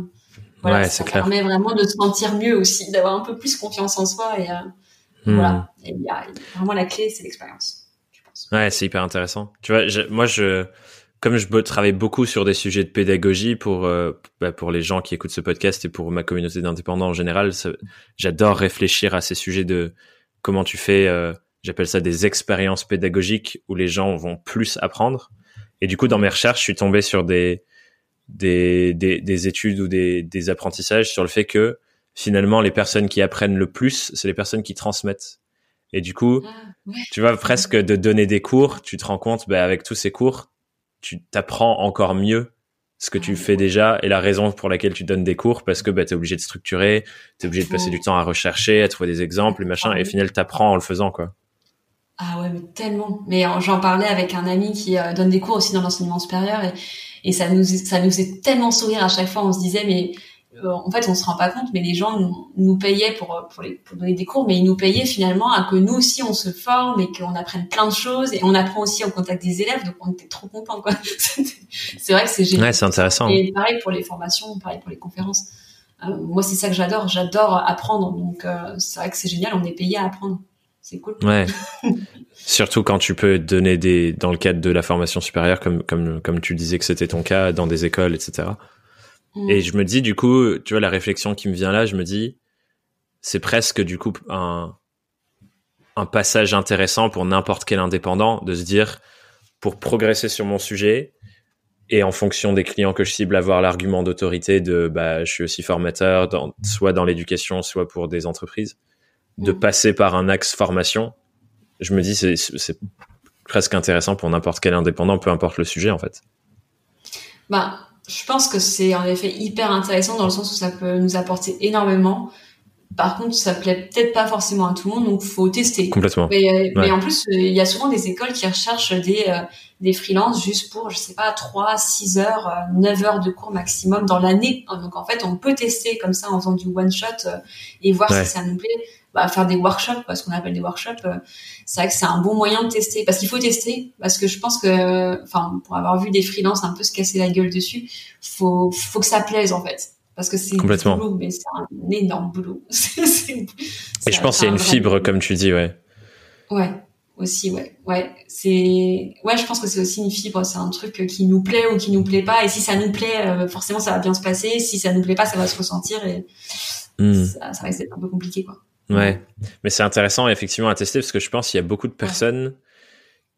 [0.60, 3.98] Voilà, ouais, ça permet vraiment de se sentir mieux aussi, d'avoir un peu plus confiance
[3.98, 4.48] en soi et
[5.26, 5.34] hmm.
[5.34, 5.72] voilà.
[5.84, 6.26] Et y a,
[6.56, 7.81] vraiment la clé, c'est l'expérience.
[8.50, 9.52] Ouais, c'est hyper intéressant.
[9.62, 10.64] Tu vois, moi, je,
[11.20, 15.00] comme je travaille beaucoup sur des sujets de pédagogie pour euh, bah, pour les gens
[15.00, 17.52] qui écoutent ce podcast et pour ma communauté d'indépendants en général,
[18.16, 19.94] j'adore réfléchir à ces sujets de
[20.42, 21.06] comment tu fais.
[21.06, 25.30] Euh, J'appelle ça des expériences pédagogiques où les gens vont plus apprendre.
[25.80, 27.62] Et du coup, dans mes recherches, je suis tombé sur des
[28.28, 31.78] des, des, des études ou des, des apprentissages sur le fait que
[32.14, 35.38] finalement, les personnes qui apprennent le plus, c'est les personnes qui transmettent.
[35.92, 36.71] Et du coup, ah,
[37.10, 40.10] tu vois, presque de donner des cours, tu te rends compte, bah, avec tous ces
[40.10, 40.50] cours,
[41.00, 42.52] tu t'apprends encore mieux
[42.98, 45.64] ce que tu ah, fais déjà et la raison pour laquelle tu donnes des cours
[45.64, 47.04] parce que bah, tu es obligé de structurer,
[47.38, 49.92] tu es obligé de passer du temps à rechercher, à trouver des exemples et machin,
[49.94, 51.34] et au final, t'apprends en le faisant, quoi.
[52.18, 53.20] Ah ouais, mais tellement.
[53.26, 56.62] Mais j'en parlais avec un ami qui euh, donne des cours aussi dans l'enseignement supérieur
[56.62, 56.72] et,
[57.24, 59.44] et ça nous ça nous faisait tellement sourire à chaque fois.
[59.44, 60.12] On se disait mais
[60.64, 62.18] en fait, on se rend pas compte, mais les gens
[62.56, 65.66] nous, payaient pour, pour, les, pour, donner des cours, mais ils nous payaient finalement à
[65.70, 68.82] que nous aussi on se forme et qu'on apprenne plein de choses et on apprend
[68.82, 70.92] aussi au contact des élèves, donc on était trop contents quoi.
[71.98, 72.66] c'est vrai que c'est génial.
[72.66, 73.28] Ouais, c'est intéressant.
[73.28, 75.46] Et pareil pour les formations, pareil pour les conférences.
[76.04, 79.54] Euh, moi, c'est ça que j'adore, j'adore apprendre, donc euh, c'est vrai que c'est génial,
[79.54, 80.40] on est payé à apprendre.
[80.80, 81.16] C'est cool.
[81.22, 81.46] Ouais.
[82.34, 86.20] Surtout quand tu peux donner des dans le cadre de la formation supérieure, comme comme
[86.20, 88.48] comme tu disais que c'était ton cas dans des écoles, etc.
[89.48, 89.60] Et mm.
[89.60, 92.04] je me dis, du coup, tu vois, la réflexion qui me vient là, je me
[92.04, 92.38] dis,
[93.20, 94.76] c'est presque, du coup, un,
[95.96, 99.00] un passage intéressant pour n'importe quel indépendant de se dire,
[99.60, 101.14] pour progresser sur mon sujet,
[101.88, 105.44] et en fonction des clients que je cible, avoir l'argument d'autorité de, bah, je suis
[105.44, 108.78] aussi formateur, dans, soit dans l'éducation, soit pour des entreprises,
[109.38, 109.60] de mm.
[109.60, 111.12] passer par un axe formation.
[111.80, 112.78] Je me dis, c'est
[113.44, 116.22] presque intéressant pour n'importe quel indépendant, peu importe le sujet, en fait.
[117.50, 120.98] Bah, je pense que c'est en effet hyper intéressant dans le sens où ça peut
[120.98, 122.30] nous apporter énormément.
[122.96, 125.88] Par contre, ça plaît peut-être pas forcément à tout le monde, donc faut tester.
[125.88, 126.28] Complètement.
[126.30, 129.40] Mais, euh, en plus, euh, il y a souvent des écoles qui recherchent des euh,
[129.80, 134.06] des freelances juste pour, je sais pas, 3, 6 heures, 9 heures de cours maximum
[134.06, 134.64] dans l'année.
[134.80, 137.28] Donc en fait, on peut tester comme ça en faisant du one shot
[137.82, 138.68] et voir si ça nous plaît
[139.14, 141.18] bah, faire des workshops, ce qu'on appelle des workshops, euh,
[141.66, 143.04] c'est vrai que c'est un bon moyen de tester.
[143.04, 146.64] Parce qu'il faut tester, parce que je pense que, enfin, pour avoir vu des freelances
[146.64, 149.92] un peu se casser la gueule dessus, faut, faut que ça plaise en fait.
[150.14, 150.96] Parce que c'est Complètement.
[150.96, 152.62] boulot, mais c'est un énorme boulot.
[152.70, 155.74] Et je pense qu'il y a une fibre, comme tu dis, ouais.
[156.50, 156.70] Ouais,
[157.16, 157.78] aussi, ouais.
[157.86, 161.42] Ouais, c'est, ouais, je pense que c'est aussi une fibre, c'est un truc qui nous
[161.42, 162.44] plaît ou qui nous plaît pas.
[162.44, 164.58] Et si ça nous plaît, euh, forcément, ça va bien se passer.
[164.58, 166.26] Si ça nous plaît pas, ça va se ressentir et
[166.98, 167.24] hmm.
[167.24, 168.58] ça, ça risque d'être un peu compliqué, quoi.
[168.90, 169.24] Ouais,
[169.64, 171.94] mais c'est intéressant effectivement à tester parce que je pense qu'il y a beaucoup de
[171.94, 172.54] personnes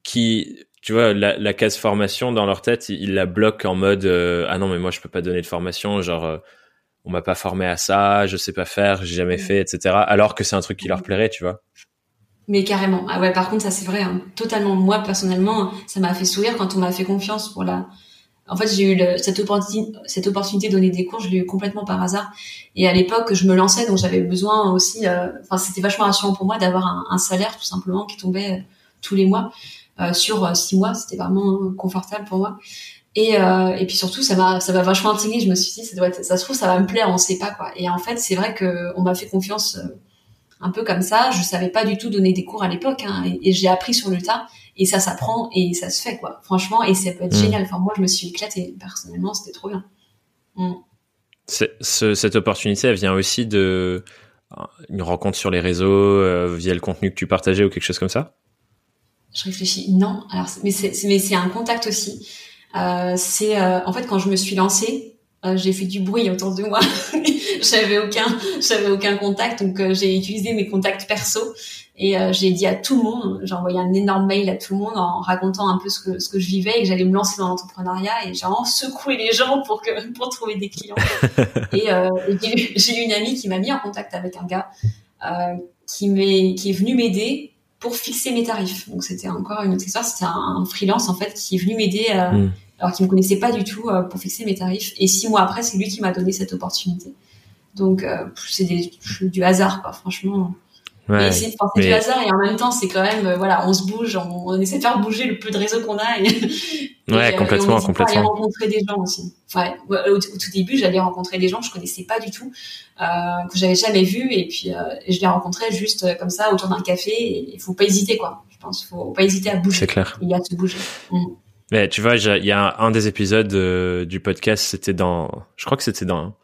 [0.02, 4.04] qui, tu vois, la, la, case formation dans leur tête, ils, la bloquent en mode
[4.04, 6.38] euh, ah non mais moi je peux pas donner de formation, genre euh,
[7.04, 9.94] on m'a pas formé à ça, je sais pas faire, j'ai jamais fait, etc.
[10.06, 11.60] Alors que c'est un truc qui leur plairait, tu vois.
[12.48, 13.06] Mais carrément.
[13.08, 14.02] Ah ouais, par contre, ça c'est vrai.
[14.02, 14.20] Hein.
[14.36, 14.74] Totalement.
[14.74, 17.86] Moi, personnellement, ça m'a fait sourire quand on m'a fait confiance pour la.
[18.46, 21.46] En fait, j'ai eu cette, opportunité, cette opportunité de donner des cours, je l'ai eu
[21.46, 22.30] complètement par hasard.
[22.76, 25.06] Et à l'époque, je me lançais, donc j'avais besoin aussi.
[25.06, 28.52] Euh, enfin, c'était vachement rassurant pour moi d'avoir un, un, salaire tout simplement qui tombait
[28.52, 28.62] euh,
[29.00, 29.50] tous les mois
[30.00, 30.92] euh, sur six mois.
[30.92, 32.58] C'était vraiment confortable pour moi.
[33.16, 35.40] Et, euh, et puis surtout, ça m'a ça m'a vachement intrigué.
[35.40, 37.18] Je me suis dit, ça doit être, ça se trouve, ça va me plaire, on
[37.18, 37.70] sait pas quoi.
[37.76, 40.00] Et en fait, c'est vrai que on m'a fait confiance euh,
[40.60, 41.30] un peu comme ça.
[41.30, 44.10] Je savais pas du tout donner des cours à l'époque, hein, et, j'ai appris sur
[44.10, 44.46] le tas.
[44.76, 46.40] Et ça s'apprend et ça se fait quoi.
[46.42, 47.40] Franchement, et ça peut être mmh.
[47.40, 47.62] génial.
[47.62, 49.84] Enfin, moi, je me suis éclatée personnellement, c'était trop bien.
[50.56, 50.72] Mmh.
[51.46, 54.04] Ce, cette opportunité, elle vient aussi de
[54.88, 57.98] une rencontre sur les réseaux euh, via le contenu que tu partageais ou quelque chose
[57.98, 58.36] comme ça?
[59.34, 59.92] Je réfléchis.
[59.92, 60.24] Non.
[60.30, 62.28] Alors, mais c'est mais c'est un contact aussi.
[62.76, 66.28] Euh, c'est euh, en fait quand je me suis lancée, euh, j'ai fait du bruit
[66.30, 66.80] autour de moi.
[67.62, 68.26] j'avais aucun,
[68.60, 71.40] j'avais aucun contact, donc j'ai utilisé mes contacts perso
[71.96, 74.80] et j'ai dit à tout le monde, j'ai envoyé un énorme mail à tout le
[74.80, 77.12] monde en racontant un peu ce que ce que je vivais et que j'allais me
[77.12, 80.96] lancer dans l'entrepreneuriat et j'ai vraiment secoué les gens pour que pour trouver des clients.
[81.72, 84.70] et, et j'ai eu une amie qui m'a mis en contact avec un gars
[85.86, 88.88] qui m'est qui est venu m'aider pour fixer mes tarifs.
[88.88, 90.04] Donc c'était encore une autre histoire.
[90.04, 92.06] C'était un, freelance en fait qui est venu m'aider.
[92.12, 94.92] Hmm alors qu'il me connaissait pas du tout euh, pour fixer mes tarifs.
[94.98, 97.12] Et six mois après, c'est lui qui m'a donné cette opportunité.
[97.74, 98.66] Donc euh, c'est
[99.22, 100.54] du hasard, quoi, franchement.
[101.08, 103.84] Ouais, c'est du hasard et en même temps c'est quand même euh, voilà on se
[103.84, 106.22] bouge on, essaie de faire bouger le peu de réseau qu'on a et,
[107.12, 111.36] ouais complètement et on complètement aller rencontrer des gens aussi au, tout début j'allais rencontrer
[111.36, 112.50] des gens que je connaissais pas du tout
[113.02, 113.04] euh,
[113.52, 116.80] que j'avais jamais vu et puis euh, je les rencontrais juste comme ça autour d'un
[116.80, 119.86] café et il faut pas hésiter quoi je pense faut pas hésiter à bouger c'est
[119.86, 120.78] clair il y a de se bouger
[121.10, 121.18] mm.
[121.72, 125.64] Mais tu vois, il y a un des épisodes euh, du podcast, c'était dans, je
[125.64, 126.36] crois que c'était dans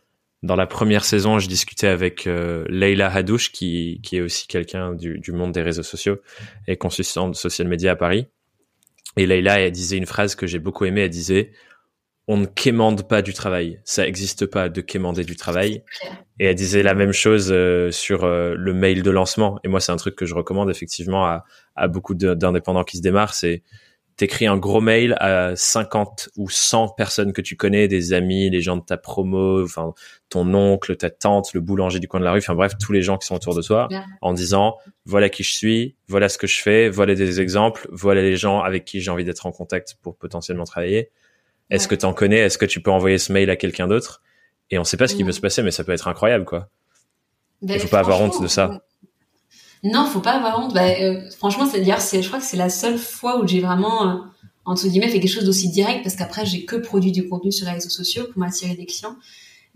[0.43, 4.95] dans la première saison, je discutais avec euh, Leila Hadouche, qui qui est aussi quelqu'un
[4.95, 6.19] du, du monde des réseaux sociaux
[6.67, 8.27] et consultante social media à Paris.
[9.19, 11.03] Et Leila, elle disait une phrase que j'ai beaucoup aimée.
[11.03, 11.53] Elle disait
[12.27, 13.81] on ne quémande pas du travail.
[13.85, 15.83] Ça n'existe pas de quémander du travail.
[16.39, 19.59] Et elle disait la même chose euh, sur le mail de lancement.
[19.65, 21.45] Et moi, c'est un truc que je recommande effectivement à,
[21.77, 23.35] à beaucoup d'indépendants qui se démarrent.
[23.35, 23.63] C'est
[24.21, 28.61] t'écris un gros mail à 50 ou 100 personnes que tu connais, des amis, les
[28.61, 29.95] gens de ta promo, enfin
[30.29, 33.01] ton oncle, ta tante, le boulanger du coin de la rue, enfin bref, tous les
[33.01, 33.89] gens qui sont autour de toi,
[34.21, 38.21] en disant voilà qui je suis, voilà ce que je fais, voilà des exemples, voilà
[38.21, 41.11] les gens avec qui j'ai envie d'être en contact pour potentiellement travailler.
[41.71, 42.41] Est-ce que tu en connais?
[42.41, 44.21] Est-ce que tu peux envoyer ce mail à quelqu'un d'autre?
[44.69, 46.69] Et on sait pas ce qui peut se passer, mais ça peut être incroyable, quoi.
[47.63, 48.83] Ben, Il faut pas avoir honte de ça.
[49.83, 50.75] Non, faut pas avoir honte.
[50.75, 54.09] Bah, euh, franchement, c'est c'est, je crois que c'est la seule fois où j'ai vraiment
[54.09, 54.15] euh,
[54.65, 57.67] entre guillemets fait quelque chose d'aussi direct parce qu'après j'ai que produit du contenu sur
[57.67, 59.17] les réseaux sociaux pour m'attirer des clients.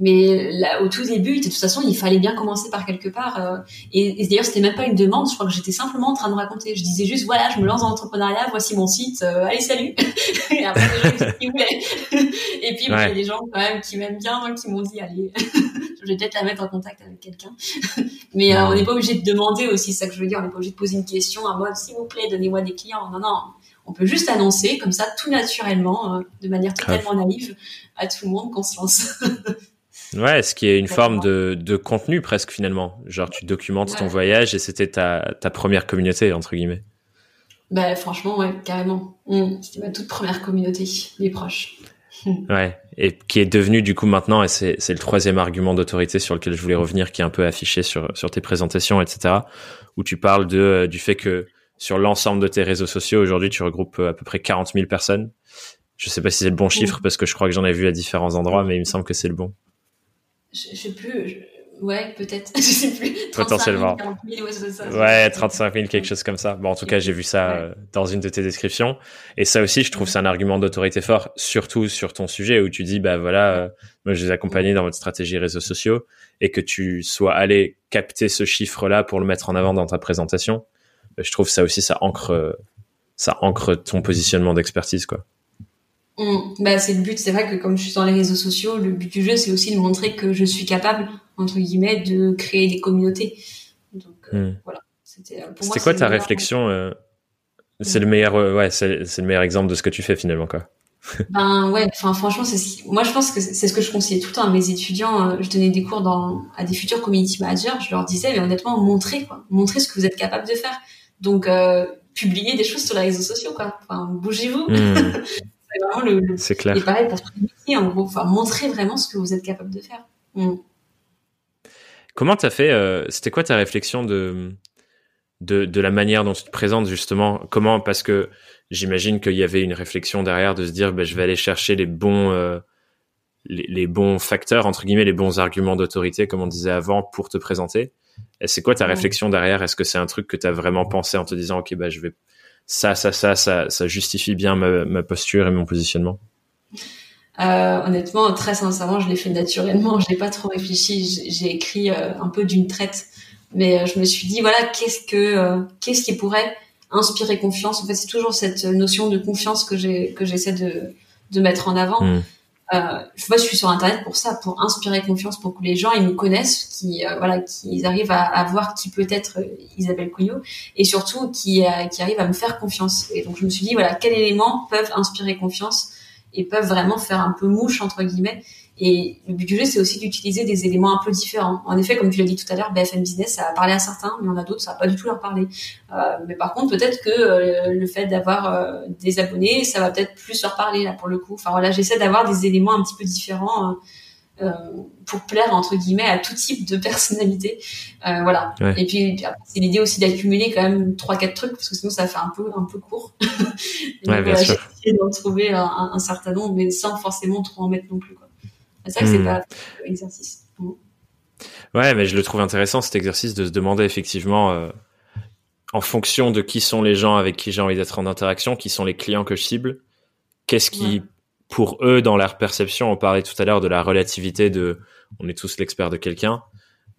[0.00, 3.40] Mais là, au tout début, de toute façon, il fallait bien commencer par quelque part.
[3.40, 3.58] Euh,
[3.92, 5.28] et, d'ailleurs, c'était même pas une demande.
[5.28, 6.74] Je crois que j'étais simplement en train de raconter.
[6.74, 8.48] Je disais juste, voilà, je me lance dans l'entrepreneuriat.
[8.50, 9.22] Voici mon site.
[9.22, 9.94] allez, salut.
[10.50, 11.32] et après, les gens
[12.12, 15.00] et puis, il y a des gens quand même qui m'aiment bien, qui m'ont dit,
[15.00, 15.32] allez,
[16.04, 17.52] je vais peut-être la mettre en contact avec quelqu'un.
[18.34, 20.42] Mais euh, on n'est pas obligé de demander aussi, ça que je veux dire, on
[20.42, 23.10] n'est pas obligé de poser une question à moi, s'il vous plaît, donnez-moi des clients.
[23.10, 23.36] Non, non,
[23.86, 27.56] on peut juste annoncer comme ça, tout naturellement, euh, de manière totalement naïve,
[27.96, 29.20] à tout le monde qu'on se lance.
[30.16, 33.02] Ouais, ce qui est une forme de, de, contenu presque finalement.
[33.06, 36.82] Genre tu documentes ton voyage et c'était ta, ta première communauté, entre guillemets.
[37.70, 39.18] Bah franchement, ouais, carrément.
[39.26, 40.84] Mmh, c'était ma toute première communauté,
[41.18, 41.76] mes proches.
[42.48, 46.34] ouais, et qui est devenu du coup maintenant, et c'est, le troisième argument d'autorité sur
[46.34, 49.34] lequel je voulais revenir, qui est un peu affiché sur, sur tes présentations, etc.,
[49.96, 51.46] où tu parles de, euh, du fait que
[51.76, 54.86] sur l'ensemble de tes réseaux sociaux, aujourd'hui, tu regroupes euh, à peu près 40 000
[54.86, 55.32] personnes.
[55.96, 57.72] Je sais pas si c'est le bon chiffre, parce que je crois que j'en ai
[57.72, 59.52] vu à différents endroits, mais il me semble que c'est le bon.
[60.54, 61.46] Je, je sais plus,
[61.80, 62.52] Ouais, peut-être.
[62.56, 63.14] je sais plus.
[63.32, 63.96] Potentiellement.
[64.28, 64.46] 000,
[64.92, 66.54] ouais, 35 000, quelque chose comme ça.
[66.54, 68.96] Bon, en tout cas, j'ai vu ça euh, dans une de tes descriptions.
[69.36, 72.68] Et ça aussi, je trouve, c'est un argument d'autorité fort, surtout sur ton sujet où
[72.68, 73.68] tu dis, bah voilà, euh,
[74.04, 76.06] moi, je les accompagnés dans votre stratégie réseaux sociaux
[76.40, 79.98] et que tu sois allé capter ce chiffre-là pour le mettre en avant dans ta
[79.98, 80.64] présentation.
[81.16, 82.52] Bah, je trouve ça aussi, ça ancre, euh,
[83.16, 85.24] ça ancre ton positionnement d'expertise, quoi.
[86.18, 86.54] Mmh.
[86.60, 87.18] Bah, c'est le but.
[87.18, 89.50] C'est vrai que comme je suis dans les réseaux sociaux, le but du jeu, c'est
[89.50, 93.38] aussi de montrer que je suis capable, entre guillemets, de créer des communautés.
[93.92, 94.56] Donc, euh, mmh.
[94.64, 94.80] voilà.
[95.02, 96.90] C'était euh, quoi ta réflexion euh,
[97.80, 100.68] C'est le meilleur, ouais, c'est le meilleur exemple de ce que tu fais finalement, quoi.
[101.28, 104.28] ben ouais, enfin franchement, c'est moi je pense que c'est ce que je conseillais tout
[104.28, 105.36] le temps à mes étudiants.
[105.38, 107.78] je donnais des cours dans à des futurs community managers.
[107.86, 110.72] Je leur disais, mais honnêtement, montrez quoi, montrez ce que vous êtes capable de faire.
[111.20, 111.46] Donc
[112.14, 113.78] publiez des choses sur les réseaux sociaux, quoi.
[113.82, 114.66] Enfin, bougez-vous.
[114.70, 114.94] Mmh.
[115.74, 116.76] c'est vraiment le, c'est clair.
[116.76, 119.80] Et pareil pour métier, en gros, enfin, montrer vraiment ce que vous êtes capable de
[119.80, 120.04] faire.
[120.34, 120.54] Mm.
[122.14, 124.52] Comment t'as fait euh, C'était quoi ta réflexion de
[125.40, 127.38] de, de la manière dont tu te présentes justement?
[127.50, 127.80] Comment?
[127.80, 128.30] Parce que
[128.70, 131.76] j'imagine qu'il y avait une réflexion derrière de se dire, ben, je vais aller chercher
[131.76, 132.60] les bons, euh,
[133.44, 137.28] les, les, bons facteurs entre guillemets, les bons arguments d'autorité, comme on disait avant, pour
[137.28, 137.92] te présenter.
[138.40, 139.62] Et c'est quoi ta réflexion derrière?
[139.62, 141.90] Est-ce que c'est un truc que tu as vraiment pensé en te disant, ok, bah
[141.90, 142.14] je vais
[142.66, 146.18] ça, ça, ça, ça, ça justifie bien ma, ma posture et mon positionnement
[147.40, 149.98] euh, honnêtement, très sincèrement, je l'ai fait naturellement.
[149.98, 151.04] Je n'ai pas trop réfléchi.
[151.28, 153.06] J'ai écrit euh, un peu d'une traite,
[153.52, 156.56] mais euh, je me suis dit voilà, qu'est-ce que euh, qu'est-ce qui pourrait
[156.92, 157.82] inspirer confiance?
[157.82, 160.94] En fait, c'est toujours cette notion de confiance que j'ai que j'essaie de
[161.32, 162.04] de mettre en avant.
[162.04, 162.22] Mm.
[162.72, 162.78] Euh,
[163.28, 166.02] moi, je suis sur Internet pour ça, pour inspirer confiance, pour que les gens ils
[166.02, 169.38] me connaissent, qui voilà, qu'ils arrivent à, à, voir qui peut être
[169.76, 170.40] Isabelle Couillot,
[170.76, 173.10] et surtout qui qui arrivent à me faire confiance.
[173.12, 175.90] Et donc, je me suis dit voilà, quels éléments peuvent inspirer confiance
[176.34, 178.42] et peuvent vraiment faire un peu mouche entre guillemets.
[178.78, 181.62] Et le but du jeu, c'est aussi d'utiliser des éléments un peu différents.
[181.64, 183.78] En effet, comme tu l'as dit tout à l'heure, BFM Business, ça a parlé à
[183.78, 185.46] certains, mais en a d'autres, ça va pas du tout leur parler.
[185.92, 189.90] Euh, mais par contre, peut-être que euh, le fait d'avoir euh, des abonnés, ça va
[189.90, 191.34] peut-être plus leur parler là pour le coup.
[191.34, 193.76] Enfin voilà, j'essaie d'avoir des éléments un petit peu différents.
[194.42, 194.50] Euh,
[195.06, 197.60] pour plaire entre guillemets à tout type de personnalité.
[198.04, 198.52] Euh, voilà.
[198.76, 202.08] Et puis c'est l'idée aussi d'accumuler quand même trois quatre trucs parce que sinon ça
[202.08, 203.14] fait un peu un peu court.
[204.08, 204.56] ouais, bien sûr.
[204.98, 208.16] d'en trouver un, un, certain nombre, mais sans forcément trop en mettre non plus.
[208.84, 209.24] C'est ça que c'est hmm.
[209.24, 209.42] pas
[209.86, 210.44] l'exercice.
[211.74, 214.52] Ouais, mais je le trouve intéressant cet exercice de se demander effectivement.
[214.52, 214.70] Euh,
[215.72, 218.68] en fonction de qui sont les gens avec qui j'ai envie d'être en interaction, qui
[218.68, 219.80] sont les clients que je cible,
[220.46, 221.02] qu'est-ce qui
[221.48, 224.80] pour eux, dans leur perception, on parlait tout à l'heure de la relativité de,
[225.20, 226.42] on est tous l'expert de quelqu'un.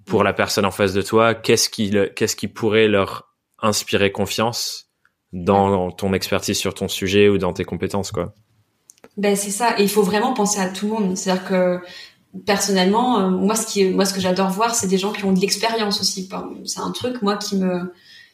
[0.05, 4.91] Pour la personne en face de toi, qu'est-ce qui, qu'est-ce qui pourrait leur inspirer confiance
[5.33, 8.33] dans ton expertise sur ton sujet ou dans tes compétences, quoi?
[9.17, 9.79] Ben c'est ça.
[9.79, 11.17] Et il faut vraiment penser à tout le monde.
[11.17, 11.79] C'est-à-dire que
[12.45, 15.31] personnellement, euh, moi ce qui, moi ce que j'adore voir, c'est des gens qui ont
[15.31, 16.29] de l'expérience aussi.
[16.65, 17.93] C'est un truc moi qui me,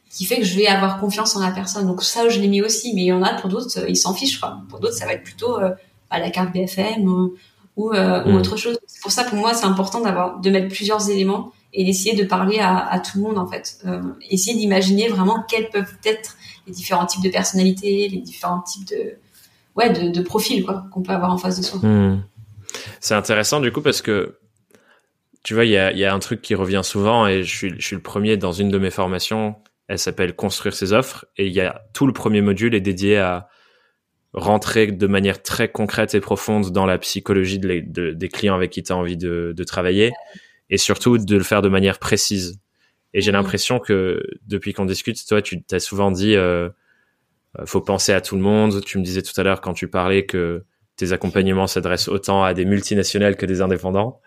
[0.10, 1.86] qui fait que je vais avoir confiance en la personne.
[1.86, 2.94] Donc ça, je l'ai mis aussi.
[2.96, 4.40] Mais il y en a pour d'autres, ils s'en fichent.
[4.40, 4.60] Quoi.
[4.70, 5.72] Pour d'autres, ça va être plutôt euh,
[6.10, 7.36] à la carte BFM ou,
[7.78, 8.36] ou, euh, mm.
[8.36, 8.78] autre chose.
[8.88, 12.24] C'est pour ça pour moi c'est important d'avoir de mettre plusieurs éléments et d'essayer de
[12.24, 13.80] parler à, à, tout le monde en fait.
[13.86, 16.36] Euh, essayer d'imaginer vraiment quels peuvent être
[16.68, 19.16] les différents types de personnalités, les différents types de
[19.76, 21.80] ouais de, de profils quoi qu'on peut avoir en face de soi.
[21.80, 22.24] Mm.
[23.00, 24.38] C'est intéressant du coup parce que
[25.44, 27.74] tu vois il y a, y a un truc qui revient souvent et je suis,
[27.78, 29.56] je suis le premier dans une de mes formations.
[29.88, 33.18] Elle s'appelle construire ses offres et il y a tout le premier module est dédié
[33.18, 33.50] à
[34.34, 38.84] rentrer de manière très concrète et profonde dans la psychologie de des clients avec qui
[38.84, 40.14] tu as envie de, de, travailler
[40.70, 42.62] et surtout de le faire de manière précise.
[43.14, 46.70] Et j'ai l'impression que depuis qu'on discute, toi, tu t'as souvent dit, euh,
[47.66, 48.84] faut penser à tout le monde.
[48.84, 50.64] Tu me disais tout à l'heure quand tu parlais que
[50.96, 54.22] tes accompagnements s'adressent autant à des multinationales que des indépendants.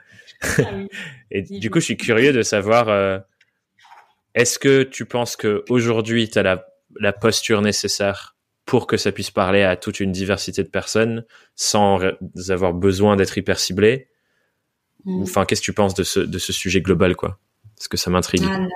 [0.58, 0.62] Ah
[1.30, 3.18] et du coup, je suis curieux de savoir, euh,
[4.34, 6.66] est-ce que tu penses que aujourd'hui, tu as la,
[7.00, 12.00] la posture nécessaire pour que ça puisse parler à toute une diversité de personnes sans
[12.48, 14.08] avoir besoin d'être hyper ciblé?
[15.04, 15.22] Mm.
[15.22, 17.38] Enfin, qu'est-ce que tu penses de ce, de ce sujet global, quoi?
[17.76, 18.44] Parce que ça m'intrigue.
[18.46, 18.66] Ah,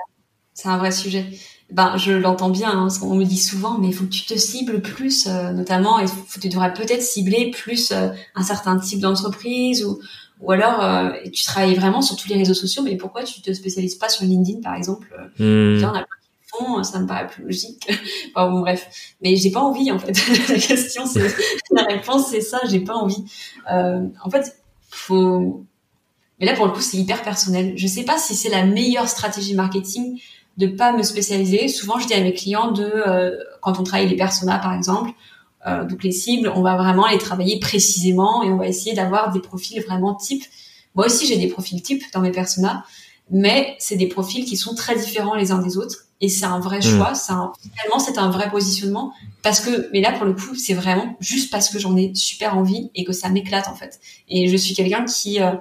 [0.53, 1.25] c'est un vrai sujet.
[1.71, 2.71] Ben, je l'entends bien.
[2.71, 5.99] Hein, on me dit souvent, mais il faut que tu te cibles plus, euh, notamment,
[5.99, 6.05] et
[6.41, 9.99] tu devrais peut-être cibler plus euh, un certain type d'entreprise ou,
[10.41, 13.53] ou alors euh, tu travailles vraiment sur tous les réseaux sociaux, mais pourquoi tu te
[13.53, 15.79] spécialises pas sur LinkedIn, par exemple mm
[16.83, 17.89] ça me paraît plus logique.
[18.35, 19.15] enfin bon, bref.
[19.21, 20.13] Mais j'ai pas envie, en fait.
[20.49, 21.33] la question, c'est,
[21.71, 23.23] la réponse, c'est ça, j'ai pas envie.
[23.71, 24.57] Euh, en fait,
[24.89, 25.65] faut,
[26.39, 27.73] mais là, pour le coup, c'est hyper personnel.
[27.75, 30.19] Je sais pas si c'est la meilleure stratégie marketing
[30.57, 31.67] de pas me spécialiser.
[31.67, 35.11] Souvent, je dis à mes clients de, euh, quand on travaille les personas, par exemple,
[35.67, 39.31] euh, donc les cibles, on va vraiment les travailler précisément et on va essayer d'avoir
[39.31, 40.45] des profils vraiment types.
[40.95, 42.83] Moi aussi, j'ai des profils types dans mes personas,
[43.29, 46.59] mais c'est des profils qui sont très différents les uns des autres et c'est un
[46.59, 46.97] vrai hmm.
[46.97, 47.13] choix.
[47.13, 51.15] C'est finalement c'est un vrai positionnement parce que mais là pour le coup c'est vraiment
[51.19, 53.99] juste parce que j'en ai super envie et que ça m'éclate en fait.
[54.27, 55.53] Et je suis quelqu'un qui euh,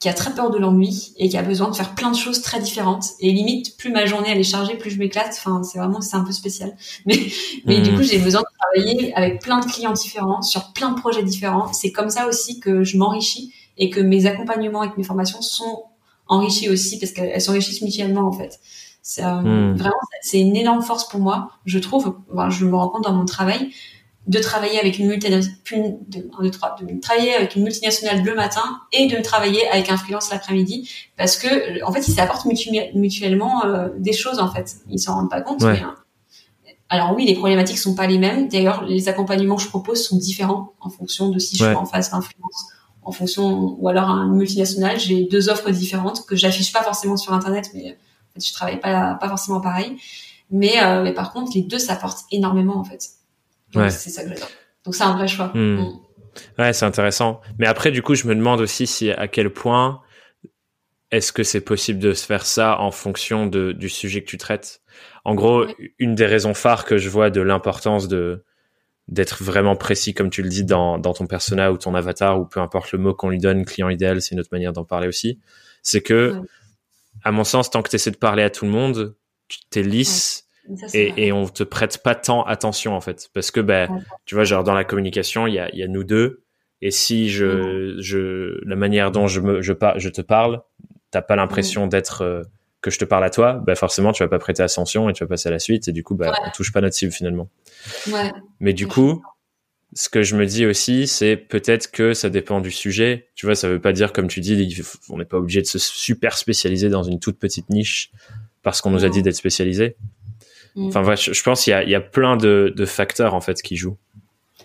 [0.00, 2.40] qui a très peur de l'ennui et qui a besoin de faire plein de choses
[2.40, 5.78] très différentes et limite plus ma journée elle est chargée plus je m'éclate enfin c'est
[5.78, 6.74] vraiment c'est un peu spécial
[7.06, 7.18] mais
[7.66, 7.96] mais du hmm.
[7.96, 11.72] coup j'ai besoin de travailler avec plein de clients différents sur plein de projets différents
[11.72, 15.42] c'est comme ça aussi que je m'enrichis et que mes accompagnements et que mes formations
[15.42, 15.84] sont
[16.28, 18.58] enrichis aussi parce qu'elles s'enrichissent mutuellement en fait
[19.02, 19.76] c'est euh, hmm.
[19.76, 22.14] vraiment c'est une énorme force pour moi, je trouve.
[22.50, 23.70] je me rends compte dans mon travail
[24.30, 25.56] de travailler avec une multinationale,
[26.08, 28.62] de, de travailler avec une multinationale le matin
[28.92, 33.88] et de travailler avec un freelance l'après-midi, parce que en fait, ils s'apportent mutuellement euh,
[33.98, 34.76] des choses en fait.
[34.88, 35.64] Ils s'en rendent pas compte.
[35.64, 35.96] Mais, hein.
[36.90, 38.46] alors oui, les problématiques sont pas les mêmes.
[38.46, 41.84] D'ailleurs, les accompagnements que je propose sont différents en fonction de si je suis en
[41.84, 42.66] face d'un freelance
[43.02, 47.32] en fonction ou alors un multinational j'ai deux offres différentes que j'affiche pas forcément sur
[47.32, 47.96] internet mais
[48.36, 49.96] je travaille pas pas forcément pareil
[50.50, 53.19] Mais, mais par contre, les deux s'apportent énormément en fait.
[53.74, 53.90] Ouais.
[53.90, 54.48] c'est ça que j'adore.
[54.84, 55.52] Donc c'est un vrai choix.
[55.54, 55.80] Hmm.
[55.80, 55.88] Mm.
[56.58, 57.40] Ouais, c'est intéressant.
[57.58, 60.00] Mais après, du coup, je me demande aussi si à quel point
[61.10, 64.38] est-ce que c'est possible de se faire ça en fonction de, du sujet que tu
[64.38, 64.80] traites?
[65.24, 65.66] En gros,
[65.98, 68.44] une des raisons phares que je vois de l'importance de
[69.08, 72.46] d'être vraiment précis, comme tu le dis, dans, dans ton persona ou ton avatar, ou
[72.46, 75.08] peu importe le mot qu'on lui donne, client idéal, c'est une autre manière d'en parler
[75.08, 75.40] aussi,
[75.82, 76.40] c'est que,
[77.24, 79.16] à mon sens, tant que tu essaies de parler à tout le monde,
[79.48, 80.46] tu t'es lisse,
[80.94, 83.28] et, et, on te prête pas tant attention en fait.
[83.34, 83.88] Parce que ben
[84.24, 86.42] tu vois genre dans la communication il y a, y a nous deux.
[86.82, 90.62] Et si je je la manière dont je me je, je te parle
[91.10, 92.42] t'as pas l'impression d'être euh,
[92.80, 95.24] que je te parle à toi ben forcément tu vas pas prêter attention et tu
[95.24, 95.88] vas passer à la suite.
[95.88, 97.48] Et du coup ben on touche pas notre cible finalement.
[98.08, 98.32] Ouais.
[98.60, 99.22] mais du coup
[99.94, 103.28] ce que je me dis aussi, c'est peut-être que ça dépend du sujet.
[103.34, 105.78] Tu vois, ça veut pas dire, comme tu dis, on n'est pas obligé de se
[105.78, 108.12] super spécialiser dans une toute petite niche
[108.62, 109.96] parce qu'on nous a dit d'être spécialisé.
[110.76, 110.88] Mm.
[110.88, 113.60] Enfin, je, pense qu'il y a, il y a plein de, de, facteurs en fait
[113.62, 113.96] qui jouent.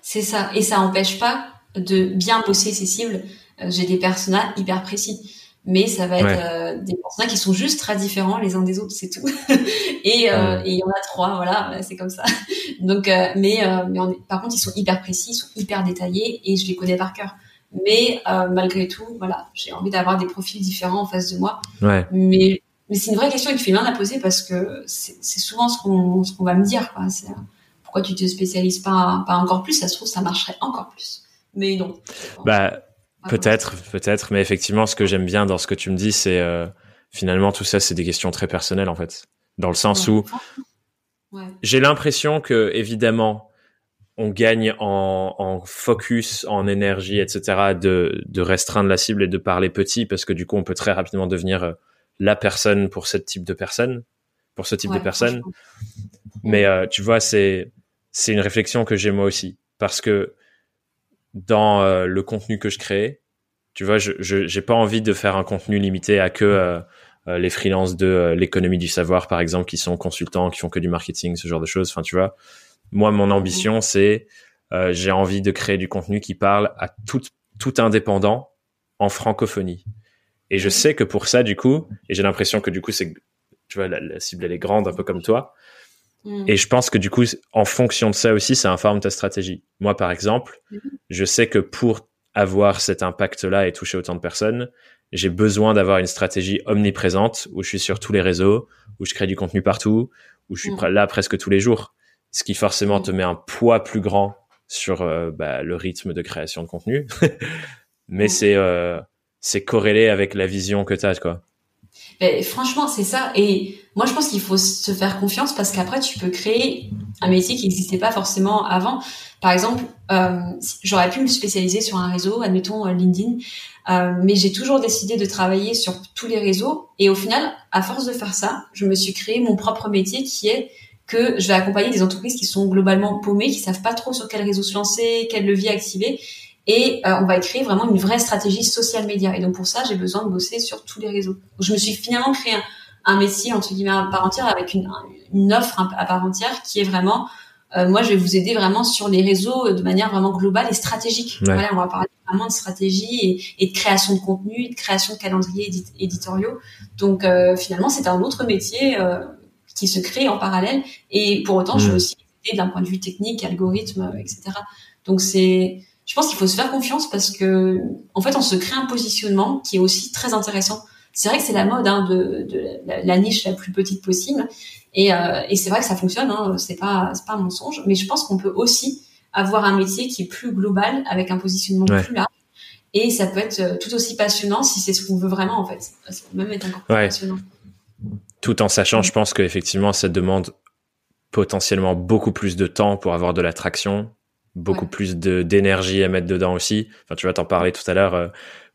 [0.02, 3.24] C'est ça, et ça empêche pas de bien bosser ses cibles.
[3.62, 5.32] Euh, j'ai des personnages hyper précis,
[5.66, 8.80] mais ça va être euh, des personnages qui sont juste très différents les uns des
[8.80, 9.28] autres, c'est tout.
[10.04, 12.24] et euh, il y en a trois, voilà, c'est comme ça.
[12.82, 16.56] Donc, mais, mais on par contre, ils sont hyper précis, ils sont hyper détaillés, et
[16.58, 17.36] je les connais par cœur.
[17.86, 21.62] Mais malgré tout, voilà, j'ai envie d'avoir des profils différents en face de moi.
[21.82, 22.06] Ouais.
[22.12, 25.70] Mais mais c'est une vraie question qui fait bien à poser parce que c'est souvent
[25.70, 27.08] ce qu'on qu'on va me dire quoi.
[27.84, 29.74] Pourquoi tu te spécialises pas pas encore plus?
[29.74, 31.24] Ça se trouve ça marcherait encore plus.
[31.56, 32.00] Mais non.
[32.46, 32.82] Bah
[33.28, 36.40] peut-être peut-être, mais effectivement ce que j'aime bien dans ce que tu me dis c'est
[36.40, 36.68] euh,
[37.12, 39.26] finalement tout ça c'est des questions très personnelles en fait,
[39.58, 40.24] dans le sens où
[41.32, 41.46] ouais.
[41.64, 43.50] j'ai l'impression que évidemment
[44.18, 47.74] on gagne en, en, focus, en énergie, etc.
[47.82, 50.76] de de restreindre la cible et de parler petit parce que du coup on peut
[50.76, 51.74] très rapidement devenir euh,
[52.20, 54.04] la personne pour ce type de personne,
[54.56, 55.42] pour ce type de personne.
[56.44, 57.72] Mais euh, tu vois, c'est
[58.12, 60.36] c'est une réflexion que j'ai moi aussi parce que
[61.34, 63.22] dans euh, le contenu que je crée,
[63.74, 67.50] tu vois, je j'ai pas envie de faire un contenu limité à que euh, les
[67.50, 71.36] freelances de l'économie du savoir, par exemple, qui sont consultants, qui font que du marketing,
[71.36, 71.90] ce genre de choses.
[71.90, 72.36] Enfin, tu vois,
[72.92, 74.28] moi, mon ambition, c'est
[74.92, 77.22] j'ai envie de créer du contenu qui parle à tout
[77.58, 78.50] tout indépendant
[79.00, 79.86] en francophonie.
[80.50, 83.14] Et je sais que pour ça, du coup, et j'ai l'impression que du coup, c'est,
[83.68, 85.54] tu vois, la, cible, elle est grande, un peu comme toi.
[86.24, 86.46] Mm.
[86.48, 89.64] Et je pense que du coup, en fonction de ça aussi, ça informe ta stratégie.
[89.80, 90.80] Moi, par exemple, mm-hmm.
[91.10, 94.70] je sais que pour avoir cet impact-là et toucher autant de personnes,
[95.12, 98.68] j'ai besoin d'avoir une stratégie omniprésente où je suis sur tous les réseaux,
[99.00, 100.10] où je crée du contenu partout,
[100.50, 100.88] où je suis mm.
[100.88, 101.96] là presque tous les jours.
[102.32, 103.04] Ce qui forcément mm.
[103.04, 104.36] te met un poids plus grand
[104.68, 107.08] sur euh, bah, le rythme de création de contenu.
[108.08, 109.00] Mais c'est euh,
[109.46, 111.40] c'est corrélé avec la vision que tu as, quoi.
[112.20, 113.32] Ben, franchement, c'est ça.
[113.36, 116.90] Et moi, je pense qu'il faut se faire confiance parce qu'après, tu peux créer
[117.22, 119.04] un métier qui n'existait pas forcément avant.
[119.42, 120.40] Par exemple, euh,
[120.82, 123.34] j'aurais pu me spécialiser sur un réseau, admettons euh, LinkedIn,
[123.92, 126.90] euh, mais j'ai toujours décidé de travailler sur tous les réseaux.
[126.98, 130.24] Et au final, à force de faire ça, je me suis créé mon propre métier
[130.24, 130.72] qui est
[131.06, 134.28] que je vais accompagner des entreprises qui sont globalement paumées, qui savent pas trop sur
[134.28, 136.20] quel réseau se lancer, quel levier activer
[136.68, 139.36] et euh, on va créer vraiment une vraie stratégie social média.
[139.36, 141.38] Et donc pour ça, j'ai besoin de bosser sur tous les réseaux.
[141.60, 142.54] je me suis finalement créé
[143.06, 144.90] un, métier entre guillemets à part entière avec une,
[145.34, 147.28] une offre à part entière qui est vraiment
[147.78, 150.74] euh, moi, je vais vous aider vraiment sur les réseaux de manière vraiment globale et
[150.74, 151.40] stratégique.
[151.42, 155.20] Voilà, on va parler vraiment de stratégie et, de création de contenu, de création de
[155.20, 156.60] calendriers éditoriaux.
[156.98, 159.20] Donc, euh, finalement, c'est un autre métier euh,
[159.76, 160.84] qui se crée en parallèle.
[161.12, 164.44] Et pour autant, je vais aussi aider d'un point de vue technique, algorithme, etc.
[165.06, 167.80] Donc, c'est je pense qu'il faut se faire confiance parce que
[168.14, 170.86] en fait on se crée un positionnement qui est aussi très intéressant.
[171.14, 174.48] C'est vrai que c'est la mode hein, de, de la, niche la plus petite possible
[174.94, 176.30] et, euh, et c'est vrai que ça fonctionne.
[176.30, 179.02] Hein, c'est pas c'est pas un mensonge, mais je pense qu'on peut aussi
[179.34, 182.28] avoir un métier qui est plus global avec un positionnement plus large
[182.94, 185.66] et ça peut être euh, tout aussi passionnant si c'est ce qu'on veut vraiment en
[185.66, 185.82] fait.
[185.82, 187.38] Ça peut même être encore plus passionnant.
[188.42, 190.52] Tout en sachant, je pense qu'effectivement, ça demande
[191.32, 194.12] potentiellement beaucoup plus de temps pour avoir de l'attraction
[194.56, 196.88] beaucoup plus de d'énergie à mettre dedans aussi.
[197.04, 198.28] Enfin, tu vas t'en parler tout à l'heure, euh,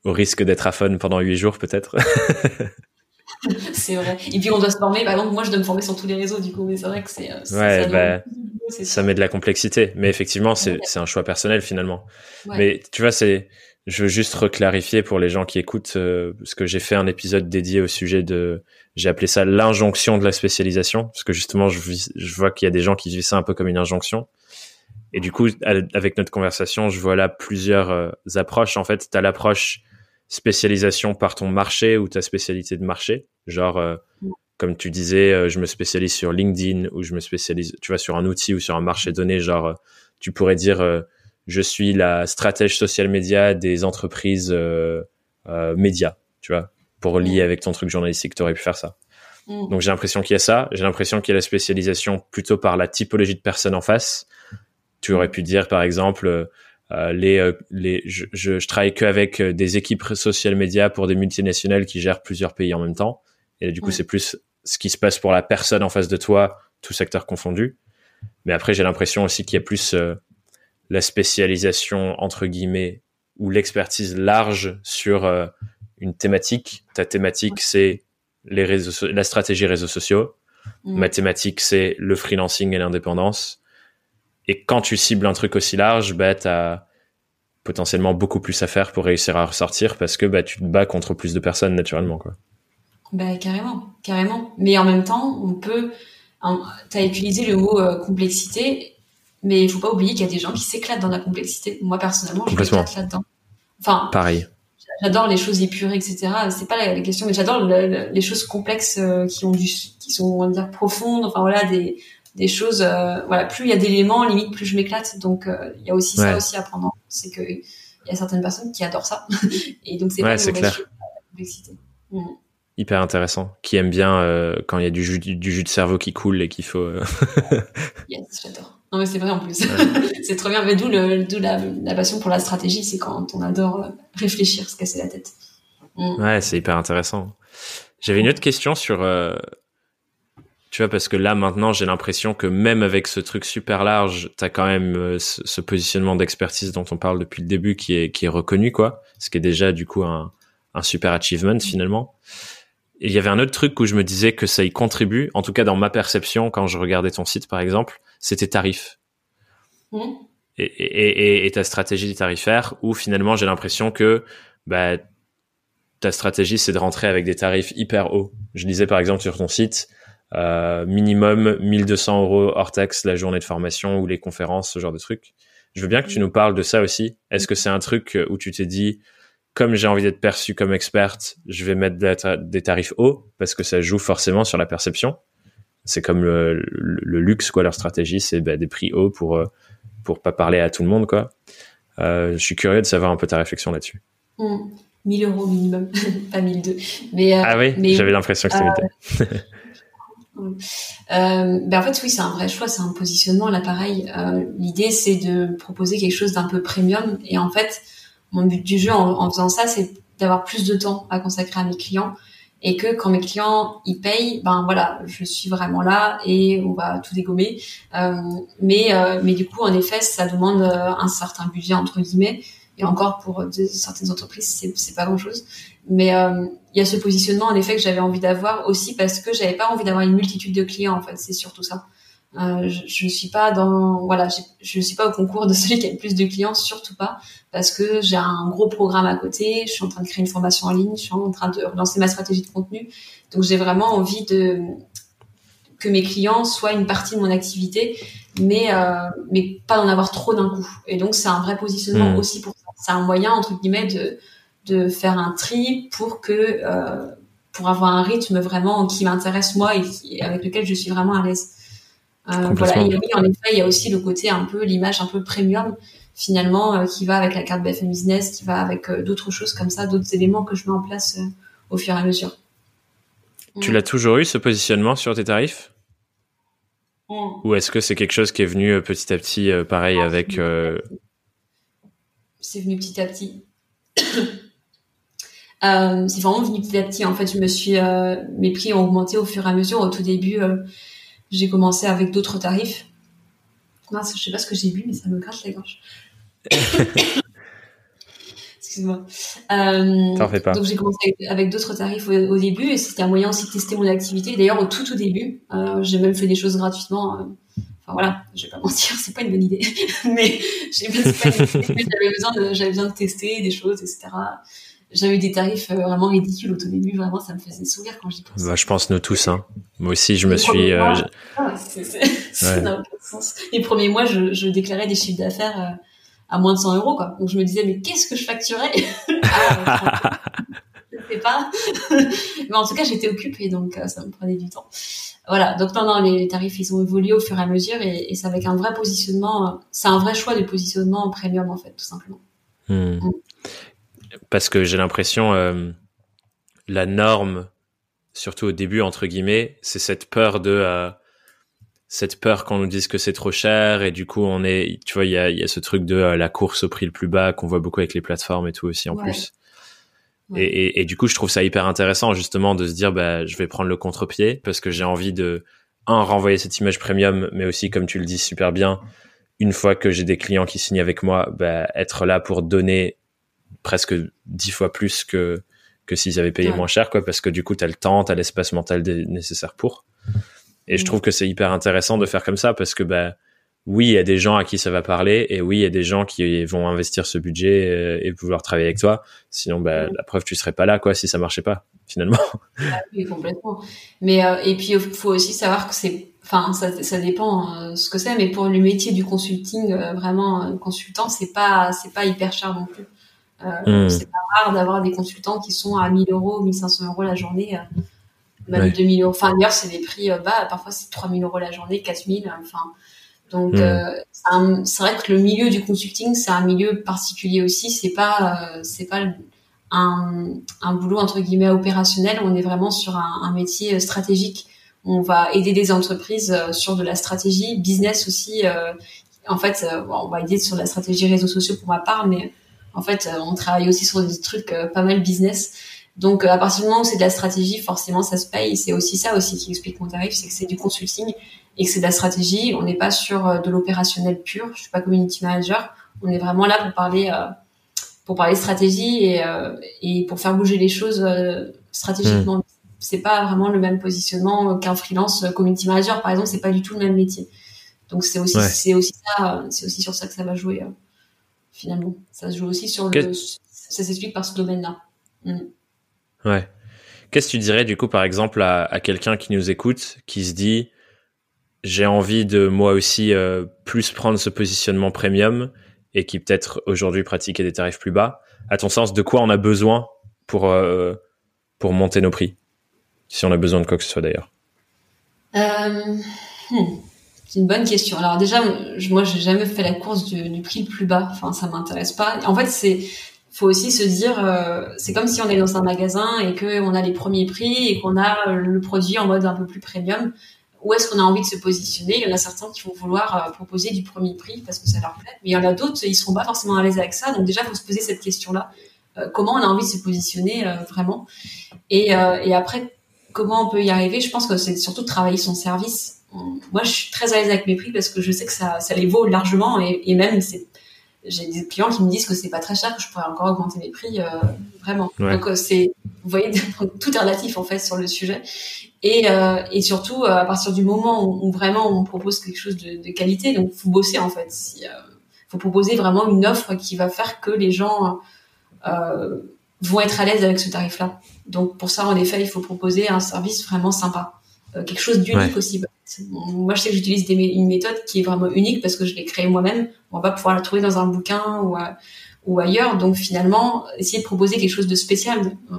[0.04, 1.96] au risque d'être à fun pendant huit jours peut-être.
[3.72, 4.18] c'est vrai.
[4.32, 5.04] Et puis on doit se former.
[5.04, 6.86] Par exemple, moi, je dois me former sur tous les réseaux, du coup, mais c'est
[6.86, 7.30] vrai que c'est.
[7.30, 8.22] Euh, ouais, ça, bah,
[8.68, 9.92] ça met de la complexité.
[9.96, 12.04] Mais effectivement, c'est c'est un choix personnel finalement.
[12.46, 13.48] Mais tu vois, c'est.
[13.86, 17.06] Je veux juste reclarifier pour les gens qui écoutent, euh, parce que j'ai fait un
[17.06, 18.62] épisode dédié au sujet de,
[18.94, 21.80] j'ai appelé ça l'injonction de la spécialisation, parce que justement, je,
[22.14, 24.28] je vois qu'il y a des gens qui vivent ça un peu comme une injonction.
[25.12, 28.76] Et du coup, avec notre conversation, je vois là plusieurs euh, approches.
[28.76, 29.80] En fait, tu as l'approche
[30.28, 33.26] spécialisation par ton marché ou ta spécialité de marché.
[33.46, 33.96] Genre, euh,
[34.56, 38.16] comme tu disais, je me spécialise sur LinkedIn ou je me spécialise, tu vois, sur
[38.16, 39.40] un outil ou sur un marché donné.
[39.40, 39.80] Genre,
[40.20, 41.04] tu pourrais dire,
[41.46, 44.54] je suis la stratège social média des entreprises
[45.76, 48.34] médias, tu vois, pour lier avec ton truc journalistique.
[48.34, 48.98] Tu aurais pu faire ça.
[49.46, 49.68] Mm.
[49.68, 50.68] Donc j'ai l'impression qu'il y a ça.
[50.72, 54.26] J'ai l'impression qu'il y a la spécialisation plutôt par la typologie de personnes en face.
[55.00, 56.44] Tu aurais pu dire par exemple euh,
[56.92, 61.86] euh, les euh, les je, je, travaille qu'avec des équipes social médias pour des multinationales
[61.86, 63.22] qui gèrent plusieurs pays en même temps.
[63.60, 66.16] Et du coup c'est plus ce qui se passe pour la personne en face de
[66.16, 67.78] toi, tout secteur confondu.
[68.44, 69.94] Mais après j'ai l'impression aussi qu'il y a plus
[70.90, 73.02] la spécialisation entre guillemets
[73.38, 75.50] ou l'expertise large sur
[75.98, 76.84] une thématique.
[76.94, 78.02] Ta thématique c'est
[78.44, 80.34] les réseaux, la stratégie réseaux sociaux.
[80.84, 80.98] Mm.
[80.98, 83.62] Mathématiques, c'est le freelancing et l'indépendance.
[84.50, 86.88] Et quand tu cibles un truc aussi large, bah, tu as
[87.62, 90.86] potentiellement beaucoup plus à faire pour réussir à ressortir parce que bah, tu te bats
[90.86, 92.18] contre plus de personnes naturellement.
[92.18, 92.34] Quoi.
[93.12, 94.50] Bah, carrément, carrément.
[94.58, 95.92] Mais en même temps, on peut.
[96.90, 98.96] Tu as utilisé le mot euh, complexité,
[99.44, 101.78] mais il faut pas oublier qu'il y a des gens qui s'éclatent dans la complexité.
[101.80, 103.22] Moi, personnellement, je m'éclate là-dedans.
[103.78, 104.48] Enfin, pareil
[105.02, 106.28] j'adore les choses épurées, etc.
[106.50, 110.24] C'est pas la, question, mais j'adore les choses complexes euh, qui ont du, qui sont,
[110.24, 111.24] on va dire, profondes.
[111.24, 111.96] Enfin voilà, des,
[112.34, 112.82] des choses.
[112.82, 115.18] Euh, voilà, plus il y a d'éléments, limite plus je m'éclate.
[115.18, 116.92] Donc euh, il y a aussi ça aussi à prendre.
[117.08, 119.26] C'est que il y a certaines personnes qui adorent ça,
[119.84, 120.80] et donc c'est ouais, pas clair.
[120.80, 121.72] la complexité.
[122.10, 122.24] Mm.
[122.78, 123.52] Hyper intéressant.
[123.62, 124.24] Qui aime bien
[124.66, 126.90] quand il y a du jus, du, jus de cerveau qui coule et qu'il faut.
[128.08, 128.80] yes, j'adore.
[128.92, 129.54] Non mais c'est vrai en plus.
[130.22, 130.64] c'est trop bien.
[130.64, 133.88] Mais d'où le, d'où la, la, passion pour la stratégie, c'est quand on adore euh,
[134.14, 135.32] réfléchir, se casser la tête.
[135.96, 136.22] Mm.
[136.22, 137.36] Ouais, c'est hyper intéressant.
[138.00, 139.36] J'avais une autre question sur, euh,
[140.70, 144.30] tu vois, parce que là maintenant, j'ai l'impression que même avec ce truc super large,
[144.36, 148.10] t'as quand même euh, ce, positionnement d'expertise dont on parle depuis le début qui est
[148.12, 149.02] qui est reconnu, quoi.
[149.18, 150.32] Ce qui est déjà du coup un,
[150.74, 152.14] un super achievement finalement.
[153.00, 155.30] Et il y avait un autre truc où je me disais que ça y contribue,
[155.34, 158.48] en tout cas dans ma perception quand je regardais ton site par exemple c'est tes
[158.48, 158.98] tarifs.
[159.90, 160.04] Mmh.
[160.58, 164.24] Et, et, et, ta stratégie tarifaire, où finalement j'ai l'impression que
[164.66, 164.98] bah,
[166.00, 168.32] ta stratégie c'est de rentrer avec des tarifs hyper hauts.
[168.54, 169.88] Je disais par exemple sur ton site,
[170.34, 174.92] euh, minimum 1200 euros hors taxe la journée de formation ou les conférences, ce genre
[174.92, 175.34] de trucs.
[175.74, 177.16] Je veux bien que tu nous parles de ça aussi.
[177.30, 179.00] Est-ce que c'est un truc où tu t'es dit,
[179.54, 183.62] comme j'ai envie d'être perçu comme experte, je vais mettre des tarifs hauts parce que
[183.62, 185.16] ça joue forcément sur la perception?
[185.84, 186.62] C'est comme le,
[187.04, 189.46] luxe quoi leur stratégie c'est bah, des prix hauts pour euh,
[190.04, 191.30] pour pas parler à tout le monde quoi
[191.98, 194.02] euh, je suis curieux de savoir un peu ta réflexion là-dessus
[195.04, 195.30] 1000 mmh.
[195.30, 195.90] euros minimum
[196.32, 196.76] pas 1002
[197.14, 197.94] mais euh, ah oui?
[197.94, 199.44] j'avais l'impression que c'était
[201.12, 204.12] euh, ben en fait oui c'est un vrai choix c'est un positionnement là pareil
[204.58, 207.82] l'idée c'est de proposer quelque chose d'un peu premium et en fait
[208.32, 211.60] mon but du jeu en, en faisant ça c'est d'avoir plus de temps à consacrer
[211.60, 212.14] à mes clients
[212.62, 216.74] et que quand mes clients ils payent, ben voilà, je suis vraiment là et on
[216.74, 217.60] va tout dégommer.
[217.94, 218.14] Euh,
[218.60, 222.42] mais euh, mais du coup, en effet, ça demande euh, un certain budget entre guillemets.
[222.80, 225.44] Et encore pour certaines entreprises, c'est pas grand chose.
[225.88, 229.20] Mais euh, il y a ce positionnement en effet que j'avais envie d'avoir aussi parce
[229.20, 231.16] que j'avais pas envie d'avoir une multitude de clients en fait.
[231.16, 231.84] C'est surtout ça.
[232.38, 234.28] Euh, je, ne suis pas dans voilà,
[234.62, 236.94] je ne suis pas au concours de celui qui a le plus de clients, surtout
[236.94, 237.18] pas,
[237.50, 239.64] parce que j'ai un gros programme à côté.
[239.66, 241.62] Je suis en train de créer une formation en ligne, je suis en train de
[241.62, 242.88] relancer ma stratégie de contenu.
[243.34, 244.62] Donc j'ai vraiment envie de
[245.80, 247.98] que mes clients soient une partie de mon activité,
[248.40, 250.68] mais euh, mais pas d'en avoir trop d'un coup.
[250.86, 252.18] Et donc c'est un vrai positionnement mmh.
[252.18, 252.70] aussi pour ça.
[252.76, 254.18] C'est un moyen entre guillemets de
[254.66, 257.10] de faire un tri pour que euh,
[257.52, 261.26] pour avoir un rythme vraiment qui m'intéresse moi et avec lequel je suis vraiment à
[261.26, 261.54] l'aise.
[262.30, 262.82] Euh, voilà.
[262.82, 265.24] Et oui, en effet, il y a aussi le côté un peu l'image un peu
[265.24, 265.74] premium
[266.14, 269.86] finalement qui va avec la carte BFM Business, qui va avec d'autres choses comme ça,
[269.86, 271.18] d'autres éléments que je mets en place
[271.70, 272.36] au fur et à mesure.
[273.60, 275.69] Tu l'as toujours eu ce positionnement sur tes tarifs?
[277.10, 277.40] Mm.
[277.44, 280.40] Ou est-ce que c'est quelque chose qui est venu petit à petit, pareil avec
[282.40, 283.44] C'est venu petit à petit.
[285.62, 287.04] Euh, c'est vraiment venu petit à petit.
[287.04, 289.80] En fait, je me suis, euh, mes prix ont augmenté au fur et à mesure.
[289.80, 290.56] Au tout début, euh,
[291.30, 292.86] j'ai commencé avec d'autres tarifs.
[293.90, 295.80] Mince, je sais pas ce que j'ai bu, mais ça me gratte la gorge.
[298.70, 299.04] Excuse-moi.
[299.50, 300.52] Euh, fais pas.
[300.52, 303.74] Donc j'ai commencé avec, d'autres tarifs au, début et c'était un moyen aussi de tester
[303.74, 304.36] mon activité.
[304.36, 307.18] D'ailleurs au tout tout début, euh, j'ai même fait des choses gratuitement.
[307.18, 307.24] Euh,
[307.58, 309.60] enfin voilà, je vais pas mentir, c'est pas une bonne idée,
[310.04, 310.38] mais
[310.70, 311.02] j'avais
[312.12, 314.08] besoin de j'avais besoin de tester des choses, etc
[314.92, 316.96] j'avais des tarifs euh, vraiment ridicules au tout début.
[316.96, 318.42] Vraiment, ça me faisait sourire quand j'y pense.
[318.42, 319.28] Bah, je pense nous tous.
[319.28, 319.44] Hein.
[319.78, 320.72] Moi aussi, je me suis.
[320.72, 320.94] Euh,
[321.36, 321.54] ah,
[322.32, 323.36] ça n'a aucun sens.
[323.52, 325.78] Les premiers mois, je, je déclarais des chiffres d'affaires
[326.30, 327.16] à moins de 100 euros, quoi.
[327.18, 328.72] Donc je me disais, mais qu'est-ce que je facturais?
[329.32, 330.20] Ah,
[331.10, 331.50] sais pas.
[331.90, 334.68] Mais en tout cas, j'étais occupée, donc euh, ça me prenait du temps.
[335.28, 335.54] Voilà.
[335.54, 338.26] Donc non, non, les tarifs, ils ont évolué au fur et à mesure et, c'est
[338.26, 339.60] avec un vrai positionnement.
[339.70, 342.20] C'est un vrai choix de positionnement en premium, en fait, tout simplement.
[342.68, 342.96] Hmm.
[342.96, 343.12] Mm.
[344.28, 345.70] Parce que j'ai l'impression, euh,
[346.68, 347.48] la norme,
[348.12, 350.90] surtout au début, entre guillemets, c'est cette peur de euh,
[351.92, 354.94] cette peur qu'on nous dise que c'est trop cher et du coup on est tu
[354.94, 356.92] vois il y a, y a ce truc de euh, la course au prix le
[356.92, 359.32] plus bas qu'on voit beaucoup avec les plateformes et tout aussi en plus.
[360.36, 363.26] Et, et, et, du coup je trouve ça hyper intéressant justement de se dire bah
[363.26, 365.42] je vais prendre le contre-pied parce que j'ai envie de
[365.88, 368.78] un renvoyer cette image premium mais aussi comme tu le dis super bien
[369.40, 372.98] une fois que j'ai des clients qui signent avec moi bah, être là pour donner
[373.64, 373.94] presque
[374.26, 375.42] dix fois plus que
[375.86, 378.04] que s'ils avaient payé moins cher quoi parce que du coup tu as le temps
[378.04, 379.84] tu as l'espace mental nécessaire pour
[380.68, 380.86] et je mm.
[380.86, 383.14] trouve que c'est hyper intéressant de faire comme ça parce que, bah,
[383.66, 385.66] oui, il y a des gens à qui ça va parler et oui, il y
[385.66, 389.02] a des gens qui vont investir ce budget euh, et pouvoir travailler avec toi.
[389.30, 389.90] Sinon, bah, mm.
[389.96, 392.18] la preuve, tu serais pas là, quoi, si ça marchait pas, finalement.
[392.58, 393.62] Ah oui, complètement.
[394.00, 397.74] Mais, euh, et puis, il faut aussi savoir que c'est, enfin, ça, ça dépend euh,
[397.74, 402.04] ce que c'est, mais pour le métier du consulting, vraiment, consultant, c'est pas, c'est pas
[402.04, 402.84] hyper cher non plus.
[403.66, 403.88] Mm.
[403.88, 407.58] C'est pas rare d'avoir des consultants qui sont à 1000 euros, 1500 euros la journée
[408.50, 409.10] même 2000 euros.
[409.10, 410.46] Enfin, d'ailleurs, c'est des prix euh, bas.
[410.48, 412.32] Parfois, c'est 3000 euros la journée, 4000.
[412.42, 412.58] Enfin,
[413.30, 413.60] donc, hmm.
[413.60, 417.70] euh, c'est vrai que le milieu du consulting, c'est un milieu particulier aussi.
[417.70, 419.02] C'est pas, euh, c'est pas
[419.70, 422.20] un, un, boulot entre guillemets opérationnel.
[422.24, 424.46] On est vraiment sur un, un métier stratégique.
[424.84, 428.44] On va aider des entreprises sur de la stratégie, business aussi.
[429.28, 432.32] en fait, on va aider sur la stratégie réseaux sociaux pour ma part, mais
[432.72, 435.52] en fait, on travaille aussi sur des trucs pas mal business.
[435.96, 438.56] Donc, à partir du moment où c'est de la stratégie, forcément, ça se paye.
[438.56, 441.12] C'est aussi ça aussi qui explique mon tarif, c'est que c'est du consulting
[441.58, 442.54] et que c'est de la stratégie.
[442.54, 444.50] On n'est pas sur euh, de l'opérationnel pur.
[444.54, 445.74] Je suis pas community manager.
[446.02, 447.26] On est vraiment là pour parler, euh,
[448.06, 451.06] pour parler stratégie et, euh, et pour faire bouger les choses
[451.72, 452.38] stratégiquement.
[452.38, 452.42] Hmm.
[452.78, 456.28] C'est pas vraiment le même positionnement qu'un freelance community manager, par exemple.
[456.28, 457.28] C'est pas du tout le même métier.
[457.90, 460.62] Donc, c'est aussi, c'est aussi ça, c'est aussi sur ça que ça va jouer
[461.52, 461.94] finalement.
[462.10, 464.78] Ça se joue aussi sur le, ça s'explique par ce domaine-là.
[465.24, 465.40] Hmm.
[466.24, 466.48] Ouais.
[467.10, 470.32] Qu'est-ce que tu dirais du coup par exemple à, quelqu'un qui nous écoute, qui se
[470.32, 470.70] dit
[471.64, 475.50] j'ai envie de moi aussi euh, plus prendre ce positionnement premium
[475.92, 478.22] et qui peut-être aujourd'hui pratiquer des tarifs plus bas.
[478.48, 479.88] À ton sens, de quoi on a besoin
[480.26, 480.94] pour euh,
[481.58, 482.36] pour monter nos prix,
[483.08, 484.30] si on a besoin de quoi que ce soit d'ailleurs.
[485.34, 485.96] Euh,
[486.50, 486.78] hmm,
[487.26, 487.98] c'est une bonne question.
[487.98, 488.40] Alors déjà,
[488.88, 491.08] moi, j'ai jamais fait la course du, du prix le plus bas.
[491.12, 492.18] Enfin, ça m'intéresse pas.
[492.24, 492.80] En fait, c'est
[493.40, 496.60] faut aussi se dire, euh, c'est comme si on est dans un magasin et que
[496.60, 499.46] on a les premiers prix et qu'on a euh, le produit en mode un peu
[499.46, 500.12] plus premium.
[500.62, 501.96] Où est-ce qu'on a envie de se positionner?
[501.96, 504.68] Il y en a certains qui vont vouloir euh, proposer du premier prix parce que
[504.68, 506.78] ça leur plaît, mais il y en a d'autres, ils seront pas forcément à l'aise
[506.78, 507.12] avec ça.
[507.12, 508.50] Donc déjà, faut se poser cette question-là
[509.14, 511.06] comment on a envie de se positionner vraiment?
[511.70, 512.74] Et, après,
[513.12, 514.02] comment on peut y arriver?
[514.02, 516.02] Je pense que c'est surtout de travailler son service.
[516.52, 518.60] Moi, je suis très à l'aise avec mes prix parce que je sais que ça,
[518.60, 520.48] ça les vaut largement et même c'est
[521.04, 523.30] j'ai des clients qui me disent que c'est pas très cher, que je pourrais encore
[523.30, 524.06] augmenter mes prix, euh,
[524.60, 524.90] vraiment.
[524.98, 525.72] Donc euh, c'est,
[526.04, 526.30] vous voyez,
[526.80, 528.22] tout est relatif en fait sur le sujet.
[528.82, 532.82] Et, euh, et surtout à partir du moment où, vraiment on propose quelque chose de,
[532.82, 534.30] de qualité, donc faut bosser en fait.
[534.30, 534.64] Si,
[535.28, 538.00] faut proposer vraiment une offre qui va faire que les gens
[539.62, 541.00] vont être à l'aise avec ce tarif-là.
[541.26, 544.19] Donc pour ça, en effet, il faut proposer un service vraiment sympa,
[544.54, 545.62] quelque chose d'unique aussi
[546.08, 549.04] moi, je sais que j'utilise une méthode qui est vraiment unique parce que je l'ai
[549.04, 549.68] créée moi-même.
[549.90, 551.56] On va pas pouvoir la trouver dans un bouquin ou,
[552.26, 552.78] ou ailleurs.
[552.78, 555.36] Donc finalement, essayer de proposer quelque chose de spécial.
[555.50, 555.56] Euh,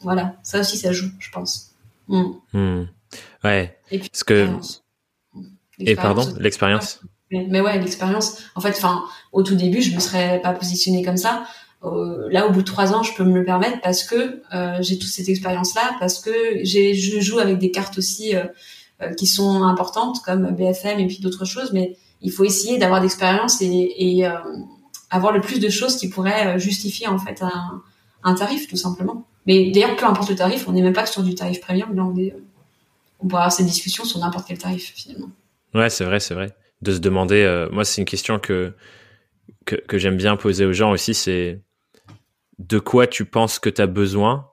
[0.00, 1.74] voilà, ça aussi, ça joue, je pense.
[2.08, 2.22] Mm.
[2.52, 2.86] Hmm.
[3.44, 3.78] Ouais.
[3.90, 4.48] Et puis, parce que.
[5.78, 7.00] Et pardon, l'expérience.
[7.30, 8.42] Mais, ouais, l'expérience.
[8.54, 11.46] En fait, enfin, au tout début, je me serais pas positionnée comme ça.
[11.84, 14.76] Euh, là, au bout de trois ans, je peux me le permettre parce que euh,
[14.80, 16.30] j'ai toute cette expérience-là, parce que
[16.62, 21.18] j'ai, je joue avec des cartes aussi euh, qui sont importantes comme BFM et puis
[21.18, 24.24] d'autres choses, mais il faut essayer d'avoir d'expérience et,
[25.10, 27.42] avoir le plus de choses qui pourraient justifier en fait
[28.22, 29.26] un, tarif tout simplement.
[29.46, 31.94] Mais d'ailleurs, peu importe le tarif, on n'est même pas sur du tarif premium.
[31.94, 32.34] Là, on, est,
[33.28, 35.28] pourra avoir cette discussion sur n'importe quel tarif finalement.
[35.74, 36.56] Ouais, c'est vrai, c'est vrai.
[36.80, 38.72] De se demander, moi, c'est une question que
[39.64, 41.60] que, que j'aime bien poser aux gens aussi, c'est
[42.68, 44.48] de quoi tu penses que tu as besoin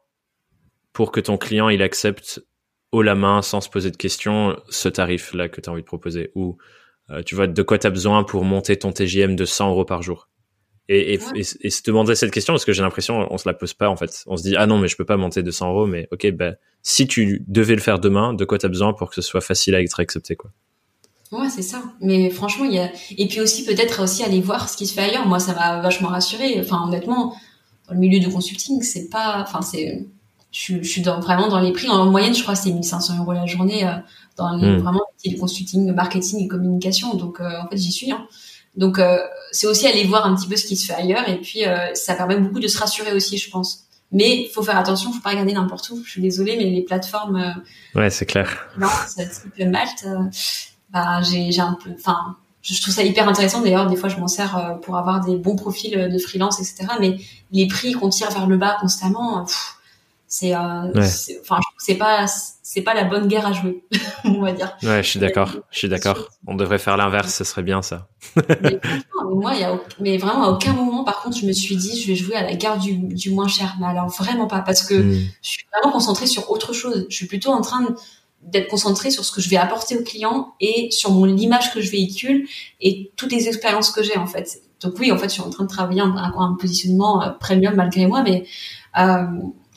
[0.93, 2.43] pour que ton client il accepte
[2.91, 5.82] haut la main sans se poser de questions ce tarif là que tu as envie
[5.82, 6.32] de proposer?
[6.36, 6.57] Ou
[7.12, 9.86] euh, tu vois de quoi tu as besoin pour monter ton TGM de 100 euros
[9.86, 10.30] par jour?
[10.91, 13.76] Et, et, et, se demander cette question parce que j'ai l'impression on se la pose
[13.76, 15.70] pas en fait on se dit ah non mais je peux pas monter de 100
[15.70, 18.93] euros mais ok ben si tu devais le faire demain de quoi tu as besoin
[18.93, 20.49] pour que ce soit facile à être accepté quoi?
[21.32, 21.84] Ouais, c'est ça.
[22.01, 24.95] Mais franchement, il y a et puis aussi peut-être aussi aller voir ce qui se
[24.95, 25.28] fait ailleurs.
[25.28, 26.60] Moi, ça m'a vachement rassuré.
[26.60, 27.36] Enfin, honnêtement,
[27.90, 30.06] dans le milieu du consulting, c'est pas, enfin, c'est
[30.52, 31.90] je, suis dans, vraiment dans les prix.
[31.90, 33.94] En moyenne, je crois que c'est 1500 euros la journée euh,
[34.38, 34.80] dans les, hmm.
[34.80, 37.14] vraiment le consulting, marketing et communication.
[37.16, 38.12] Donc, euh, en fait, j'y suis.
[38.12, 38.28] Hein.
[38.76, 39.18] Donc, euh,
[39.52, 41.28] c'est aussi aller voir un petit peu ce qui se fait ailleurs.
[41.28, 41.62] Et puis,
[41.94, 43.86] ça permet beaucoup de se rassurer aussi, je pense.
[44.12, 46.04] Mais il faut faire attention, faut pas regarder n'importe où.
[46.04, 47.56] Je suis désolée, mais les plateformes.
[47.96, 48.70] ouais, c'est clair.
[48.78, 48.88] Non,
[49.18, 50.06] type Malte,
[50.90, 52.38] bah, j'ai, j'ai un peu, enfin,
[52.70, 53.61] je trouve ça hyper intéressant.
[53.61, 56.93] D'ailleurs, des fois, je m'en sers pour avoir des bons profils de freelance, etc.
[56.99, 57.17] Mais
[57.51, 59.45] les prix qu'on tire vers le bas constamment,
[60.30, 60.93] c'est euh,
[61.41, 62.28] enfin c'est pas
[62.61, 63.84] c'est pas la bonne guerre à jouer
[64.24, 64.78] on va dire.
[64.84, 65.51] Ouais je suis d'accord.
[65.72, 66.30] Je suis d'accord.
[66.45, 68.07] On devrait faire l'inverse ce serait bien ça.
[68.61, 68.80] Mais,
[69.32, 72.07] moi y a mais vraiment à aucun moment par contre je me suis dit je
[72.07, 73.76] vais jouer à la guerre du, du moins cher.
[73.80, 75.30] Mais alors vraiment pas parce que hmm.
[75.41, 77.07] je suis vraiment concentrée sur autre chose.
[77.09, 77.88] Je suis plutôt en train
[78.44, 81.82] d'être concentrée sur ce que je vais apporter au client et sur mon l'image que
[81.82, 82.48] je véhicule
[82.82, 85.50] et toutes les expériences que j'ai en fait donc oui en fait je suis en
[85.50, 88.46] train de travailler un, un positionnement euh, premium malgré moi mais
[88.98, 89.26] euh,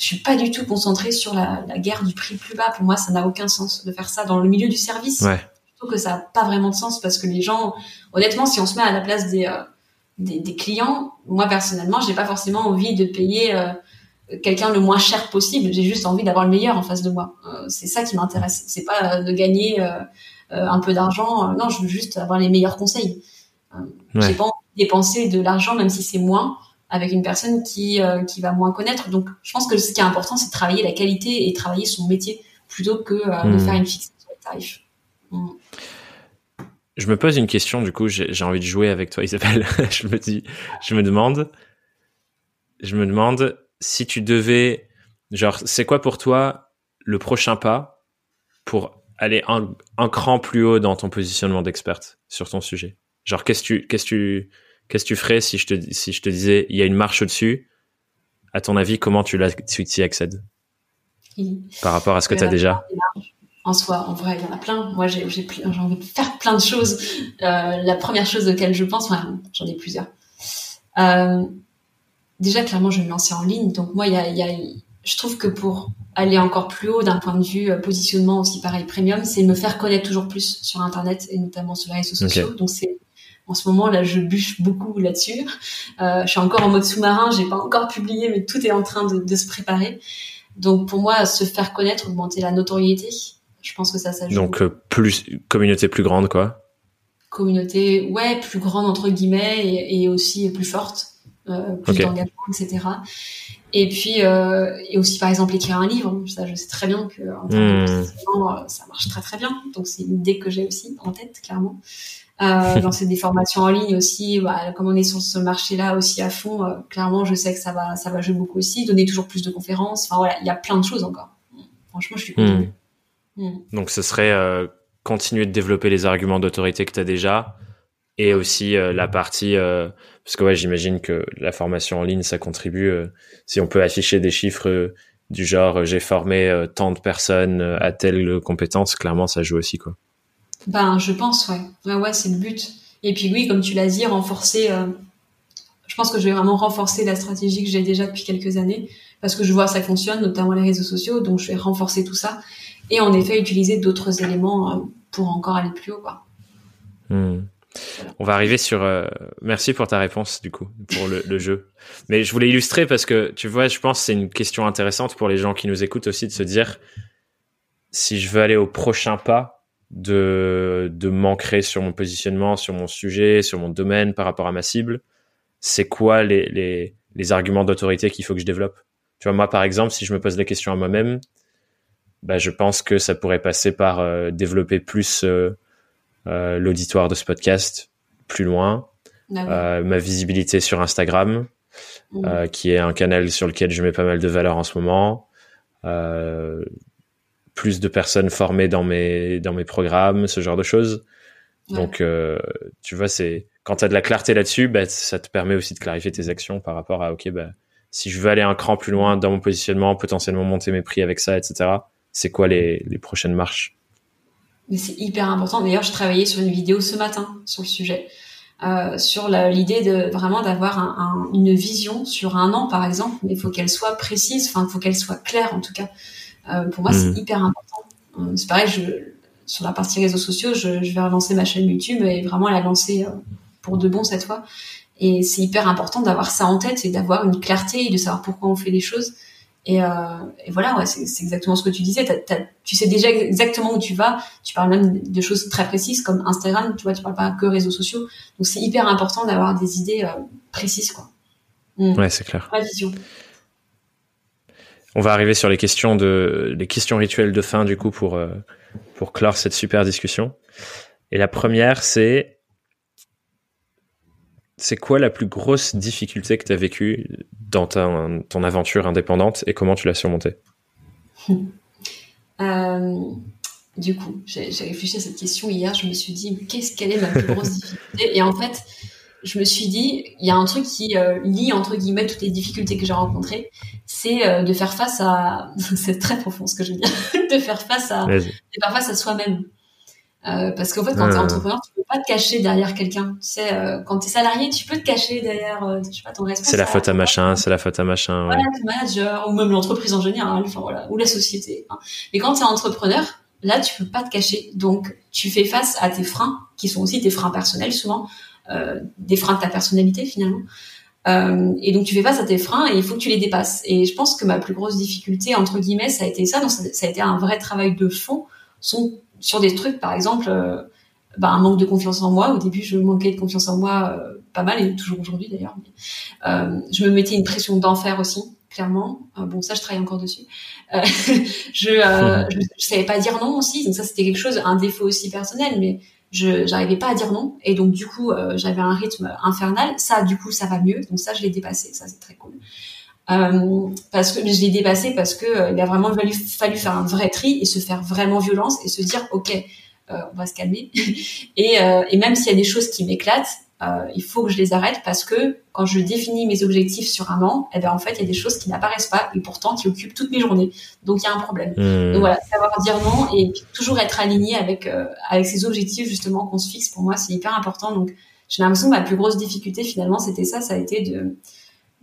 [0.03, 2.73] je suis pas du tout concentrée sur la, la, guerre du prix plus bas.
[2.75, 5.21] Pour moi, ça n'a aucun sens de faire ça dans le milieu du service.
[5.21, 5.41] Ouais.
[5.67, 7.75] Plutôt que ça n'a pas vraiment de sens parce que les gens,
[8.13, 9.63] honnêtement, si on se met à la place des, euh,
[10.19, 13.69] des, des, clients, moi personnellement, j'ai pas forcément envie de payer euh,
[14.43, 15.73] quelqu'un le moins cher possible.
[15.73, 17.35] J'ai juste envie d'avoir le meilleur en face de moi.
[17.47, 18.64] Euh, c'est ça qui m'intéresse.
[18.66, 19.81] C'est pas de gagner
[20.51, 21.55] un peu d'argent.
[21.55, 23.23] non, je veux juste avoir les meilleurs conseils.
[24.14, 24.23] Ouais.
[24.23, 26.59] J'ai pas envie de dépenser de l'argent, même si c'est moins
[26.93, 29.09] avec une personne qui, euh, qui va moins connaître.
[29.09, 31.87] Donc, je pense que ce qui est important, c'est de travailler la qualité et travailler
[31.87, 33.59] son métier plutôt que euh, de hmm.
[33.61, 34.81] faire une fixation de tarif.
[35.31, 35.49] Hmm.
[36.99, 39.66] Je me pose une question, du coup, j'ai envie de jouer avec toi, Isabelle.
[39.91, 40.45] je me dis,
[40.83, 41.51] je me demande,
[42.83, 44.89] je me demande si tu devais,
[45.30, 46.72] genre, c'est quoi pour toi
[47.05, 48.07] le prochain pas
[48.64, 52.97] pour aller un, un cran plus haut dans ton positionnement d'experte sur ton sujet?
[53.24, 54.51] Genre, qu'est-ce que tu, qu'est-ce tu,
[54.89, 56.95] Qu'est-ce que tu ferais si je te, si je te disais, il y a une
[56.95, 57.70] marche au-dessus?
[58.53, 60.45] À ton avis, comment tu, tu y accèdes?
[61.80, 62.85] Par rapport à ce que tu as déjà?
[63.64, 64.93] en soi, en vrai, il y en a plein.
[64.93, 67.01] Moi, j'ai envie de faire plein de choses.
[67.43, 70.09] Euh, la première chose auquel je pense, enfin, j'en ai plusieurs.
[70.99, 71.45] Euh,
[72.43, 73.72] déjà, clairement, je vais me lancer en ligne.
[73.72, 74.49] Donc, moi, il y a, y a,
[75.05, 78.61] je trouve que pour aller encore plus haut d'un point de vue euh, positionnement aussi
[78.61, 82.14] pareil premium, c'est me faire connaître toujours plus sur Internet et notamment sur les réseaux
[82.14, 82.51] sociaux.
[82.51, 82.99] Donc, c'est
[83.47, 85.47] en ce moment, là, je bûche beaucoup là-dessus.
[86.01, 88.82] Euh, je suis encore en mode sous-marin, j'ai pas encore publié, mais tout est en
[88.82, 90.01] train de, se préparer.
[90.57, 93.09] Donc, pour moi, se faire connaître, augmenter la notoriété,
[93.61, 94.34] je pense que ça, ça joue.
[94.36, 96.62] Donc, euh, plus communauté plus grande, quoi.
[97.30, 101.12] Communauté, ouais, plus grande entre guillemets et, aussi plus forte,
[101.49, 102.78] euh, plus d'engagement, etc.
[103.72, 106.22] Et puis, euh, et aussi par exemple écrire un livre.
[106.26, 108.68] Ça, je sais très bien que en termes de hmm.
[108.68, 109.51] ça marche très très bien.
[109.74, 111.80] Donc, c'est une idée que j'ai aussi en tête, clairement
[112.43, 114.40] euh, lancer des formations en ligne aussi.
[114.40, 117.61] Bah, comme on est sur ce marché-là aussi à fond, euh, clairement, je sais que
[117.61, 118.84] ça va, ça va jouer beaucoup aussi.
[118.84, 120.05] Donner toujours plus de conférences.
[120.05, 121.30] Enfin voilà, il y a plein de choses encore.
[121.88, 122.66] Franchement, je suis contente.
[123.36, 123.45] Hmm.
[123.45, 123.59] Hmm.
[123.72, 124.32] Donc, ce serait
[125.03, 127.57] continuer de développer les arguments d'autorité que tu as déjà
[128.19, 132.39] et aussi euh, la partie parce que ouais, j'imagine que la formation en ligne ça
[132.39, 132.93] contribue
[133.47, 134.93] si on peut afficher des chiffres
[135.31, 139.97] du genre j'ai formé tant de personnes à telle compétence, clairement ça joue aussi quoi.
[140.67, 141.61] Ben, je pense, ouais.
[141.85, 142.73] Ouais, ouais, c'est le but.
[143.03, 144.71] Et puis oui, comme tu l'as dit, renforcer.
[144.71, 144.87] Euh,
[145.87, 148.89] je pense que je vais vraiment renforcer la stratégie que j'ai déjà depuis quelques années
[149.21, 151.21] parce que je vois que ça fonctionne, notamment les réseaux sociaux.
[151.21, 152.41] Donc je vais renforcer tout ça
[152.91, 156.25] et en effet utiliser d'autres éléments euh, pour encore aller plus haut, quoi.
[157.11, 157.41] Hmm.
[158.18, 158.83] On va arriver sur.
[158.83, 159.07] Euh,
[159.41, 161.70] merci pour ta réponse du coup pour le, jeu.
[162.09, 165.16] Mais je voulais illustrer parce que tu vois, je pense que c'est une question intéressante
[165.16, 166.79] pour les gens qui nous écoutent aussi de se dire
[167.91, 172.87] si je veux aller au prochain pas, de, de m'ancrer sur mon positionnement, sur mon
[172.87, 175.03] sujet, sur mon domaine par rapport à ma cible,
[175.61, 178.79] c'est quoi les, les, les arguments d'autorité qu'il faut que je développe?
[179.18, 181.20] Tu vois, moi, par exemple, si je me pose la question à moi-même,
[182.23, 185.57] bah, je pense que ça pourrait passer par euh, développer plus euh,
[186.27, 187.91] euh, l'auditoire de ce podcast
[188.29, 188.89] plus loin,
[189.35, 191.47] ah ma visibilité sur Instagram,
[192.12, 192.49] mmh.
[192.49, 195.29] qui est un canal sur lequel je mets pas mal de valeur en ce moment,
[197.55, 201.05] plus de personnes formées dans mes dans mes programmes, ce genre de choses.
[201.68, 202.39] Donc, euh,
[202.83, 205.75] tu vois, c'est quand tu as de la clarté là-dessus, bah, ça te permet aussi
[205.75, 207.51] de clarifier tes actions par rapport à, ok, bah,
[207.91, 211.03] si je veux aller un cran plus loin dans mon positionnement, potentiellement monter mes prix
[211.03, 211.70] avec ça, etc.
[212.11, 213.77] C'est quoi les, les prochaines marches?
[214.69, 215.61] Mais c'est hyper important.
[215.61, 218.09] D'ailleurs, je travaillais sur une vidéo ce matin sur le sujet,
[218.63, 223.17] euh, sur l'idée de vraiment d'avoir un, un, une vision sur un an, par exemple,
[223.23, 225.91] mais il faut qu'elle soit précise, enfin, il faut qu'elle soit claire en tout cas.
[226.49, 227.17] Euh, pour moi, c'est mm.
[227.17, 227.83] hyper important.
[228.19, 228.83] Euh, c'est pareil, je,
[229.47, 232.61] sur la partie réseaux sociaux, je, je, vais relancer ma chaîne YouTube et vraiment la
[232.61, 233.07] lancer
[233.61, 234.45] pour de bon cette fois.
[234.99, 238.23] Et c'est hyper important d'avoir ça en tête et d'avoir une clarté et de savoir
[238.23, 239.15] pourquoi on fait les choses.
[239.65, 239.89] Et, euh,
[240.45, 242.05] et voilà, ouais, c'est exactement ce que tu disais.
[242.65, 244.19] tu sais déjà exactement où tu vas.
[244.43, 246.75] Tu parles même de choses très précises comme Instagram.
[246.77, 248.01] Tu vois, tu parles pas que réseaux sociaux.
[248.01, 251.11] Donc c'est hyper important d'avoir des idées euh, précises, quoi.
[251.77, 251.99] Mm.
[251.99, 252.51] Ouais, c'est clair.
[252.53, 252.93] La vision.
[254.95, 258.15] On va arriver sur les questions de les questions rituelles de fin du coup pour
[258.15, 258.29] euh,
[258.97, 260.35] pour clore cette super discussion.
[261.13, 262.41] Et la première, c'est
[264.57, 267.09] c'est quoi la plus grosse difficulté que tu as vécue
[267.48, 270.36] dans ta, ton aventure indépendante et comment tu l'as surmontée?
[272.40, 273.00] Euh,
[273.78, 275.72] Du coup, j'ai réfléchi à cette question hier.
[275.74, 278.16] Je me suis dit, qu'est-ce qu'elle est ma plus grosse difficulté?
[278.16, 278.62] Et en fait,
[279.22, 282.20] je me suis dit, il y a un truc qui euh, lie entre guillemets toutes
[282.20, 283.50] les difficultés que j'ai rencontrées,
[283.86, 286.90] c'est euh, de faire face à, c'est très profond ce que je veux dire,
[287.30, 289.44] de faire face à, de faire face à soi-même.
[290.25, 293.16] Euh, parce qu'en fait, quand tu es entrepreneur, tu peux pas te cacher derrière quelqu'un.
[293.20, 296.03] Tu sais, euh, quand tu es salarié, tu peux te cacher derrière, euh, je sais
[296.05, 296.51] pas, ton responsable.
[296.51, 298.27] C'est la faute à machin, c'est la faute à machin.
[298.27, 301.66] Voilà, ton manager, ou même l'entreprise en général, enfin voilà, ou la société.
[301.70, 301.79] Hein.
[302.12, 303.03] Mais quand tu es entrepreneur,
[303.43, 304.51] là, tu peux pas te cacher.
[304.55, 308.07] Donc, tu fais face à tes freins, qui sont aussi tes freins personnels souvent,
[308.51, 310.43] euh, des freins de ta personnalité finalement.
[311.09, 313.18] Euh, et donc tu fais face à tes freins et il faut que tu les
[313.18, 313.62] dépasses.
[313.64, 316.41] Et je pense que ma plus grosse difficulté entre guillemets, ça a été ça.
[316.41, 318.27] Donc ça, ça a été un vrai travail de fond.
[318.61, 320.62] Sont sur des trucs, par exemple, euh,
[321.16, 322.35] bah, un manque de confiance en moi.
[322.35, 325.57] Au début, je manquais de confiance en moi euh, pas mal, et toujours aujourd'hui d'ailleurs.
[326.27, 329.01] Euh, je me mettais une pression d'enfer aussi, clairement.
[329.16, 330.23] bon, ça, je travaille encore dessus.
[330.73, 335.09] je, je, savais pas dire non aussi, donc ça, c'était quelque chose, un défaut aussi
[335.09, 339.16] personnel, mais je j'arrivais pas à dire non et donc du coup j'avais un rythme
[339.23, 342.16] infernal ça du coup ça va mieux donc ça je l'ai dépassé ça c'est très
[342.16, 342.35] cool
[343.11, 346.76] euh, parce que je l'ai dépassé parce que euh, il a vraiment fallu, fallu, faire
[346.76, 349.44] un vrai tri et se faire vraiment violence et se dire ok
[349.90, 350.70] euh, on va se calmer.
[351.36, 353.26] Et, euh, et même s'il y a des choses qui m'éclatent
[353.62, 357.11] euh, il faut que je les arrête parce que quand je définis mes objectifs sur
[357.12, 359.20] un an eh ben en fait il y a des choses qui n'apparaissent pas et
[359.20, 360.50] pourtant qui occupent toutes mes journées.
[360.82, 361.53] Donc il y a un problème.
[361.57, 361.92] Mmh.
[361.92, 364.68] donc voilà savoir dire non et toujours être aligné avec
[365.09, 367.72] avec ces objectifs justement qu'on se fixe pour moi c'est hyper important.
[367.72, 367.94] Donc
[368.28, 370.40] j'ai l'impression que ma plus grosse difficulté finalement c'était ça.
[370.40, 371.16] Ça a été de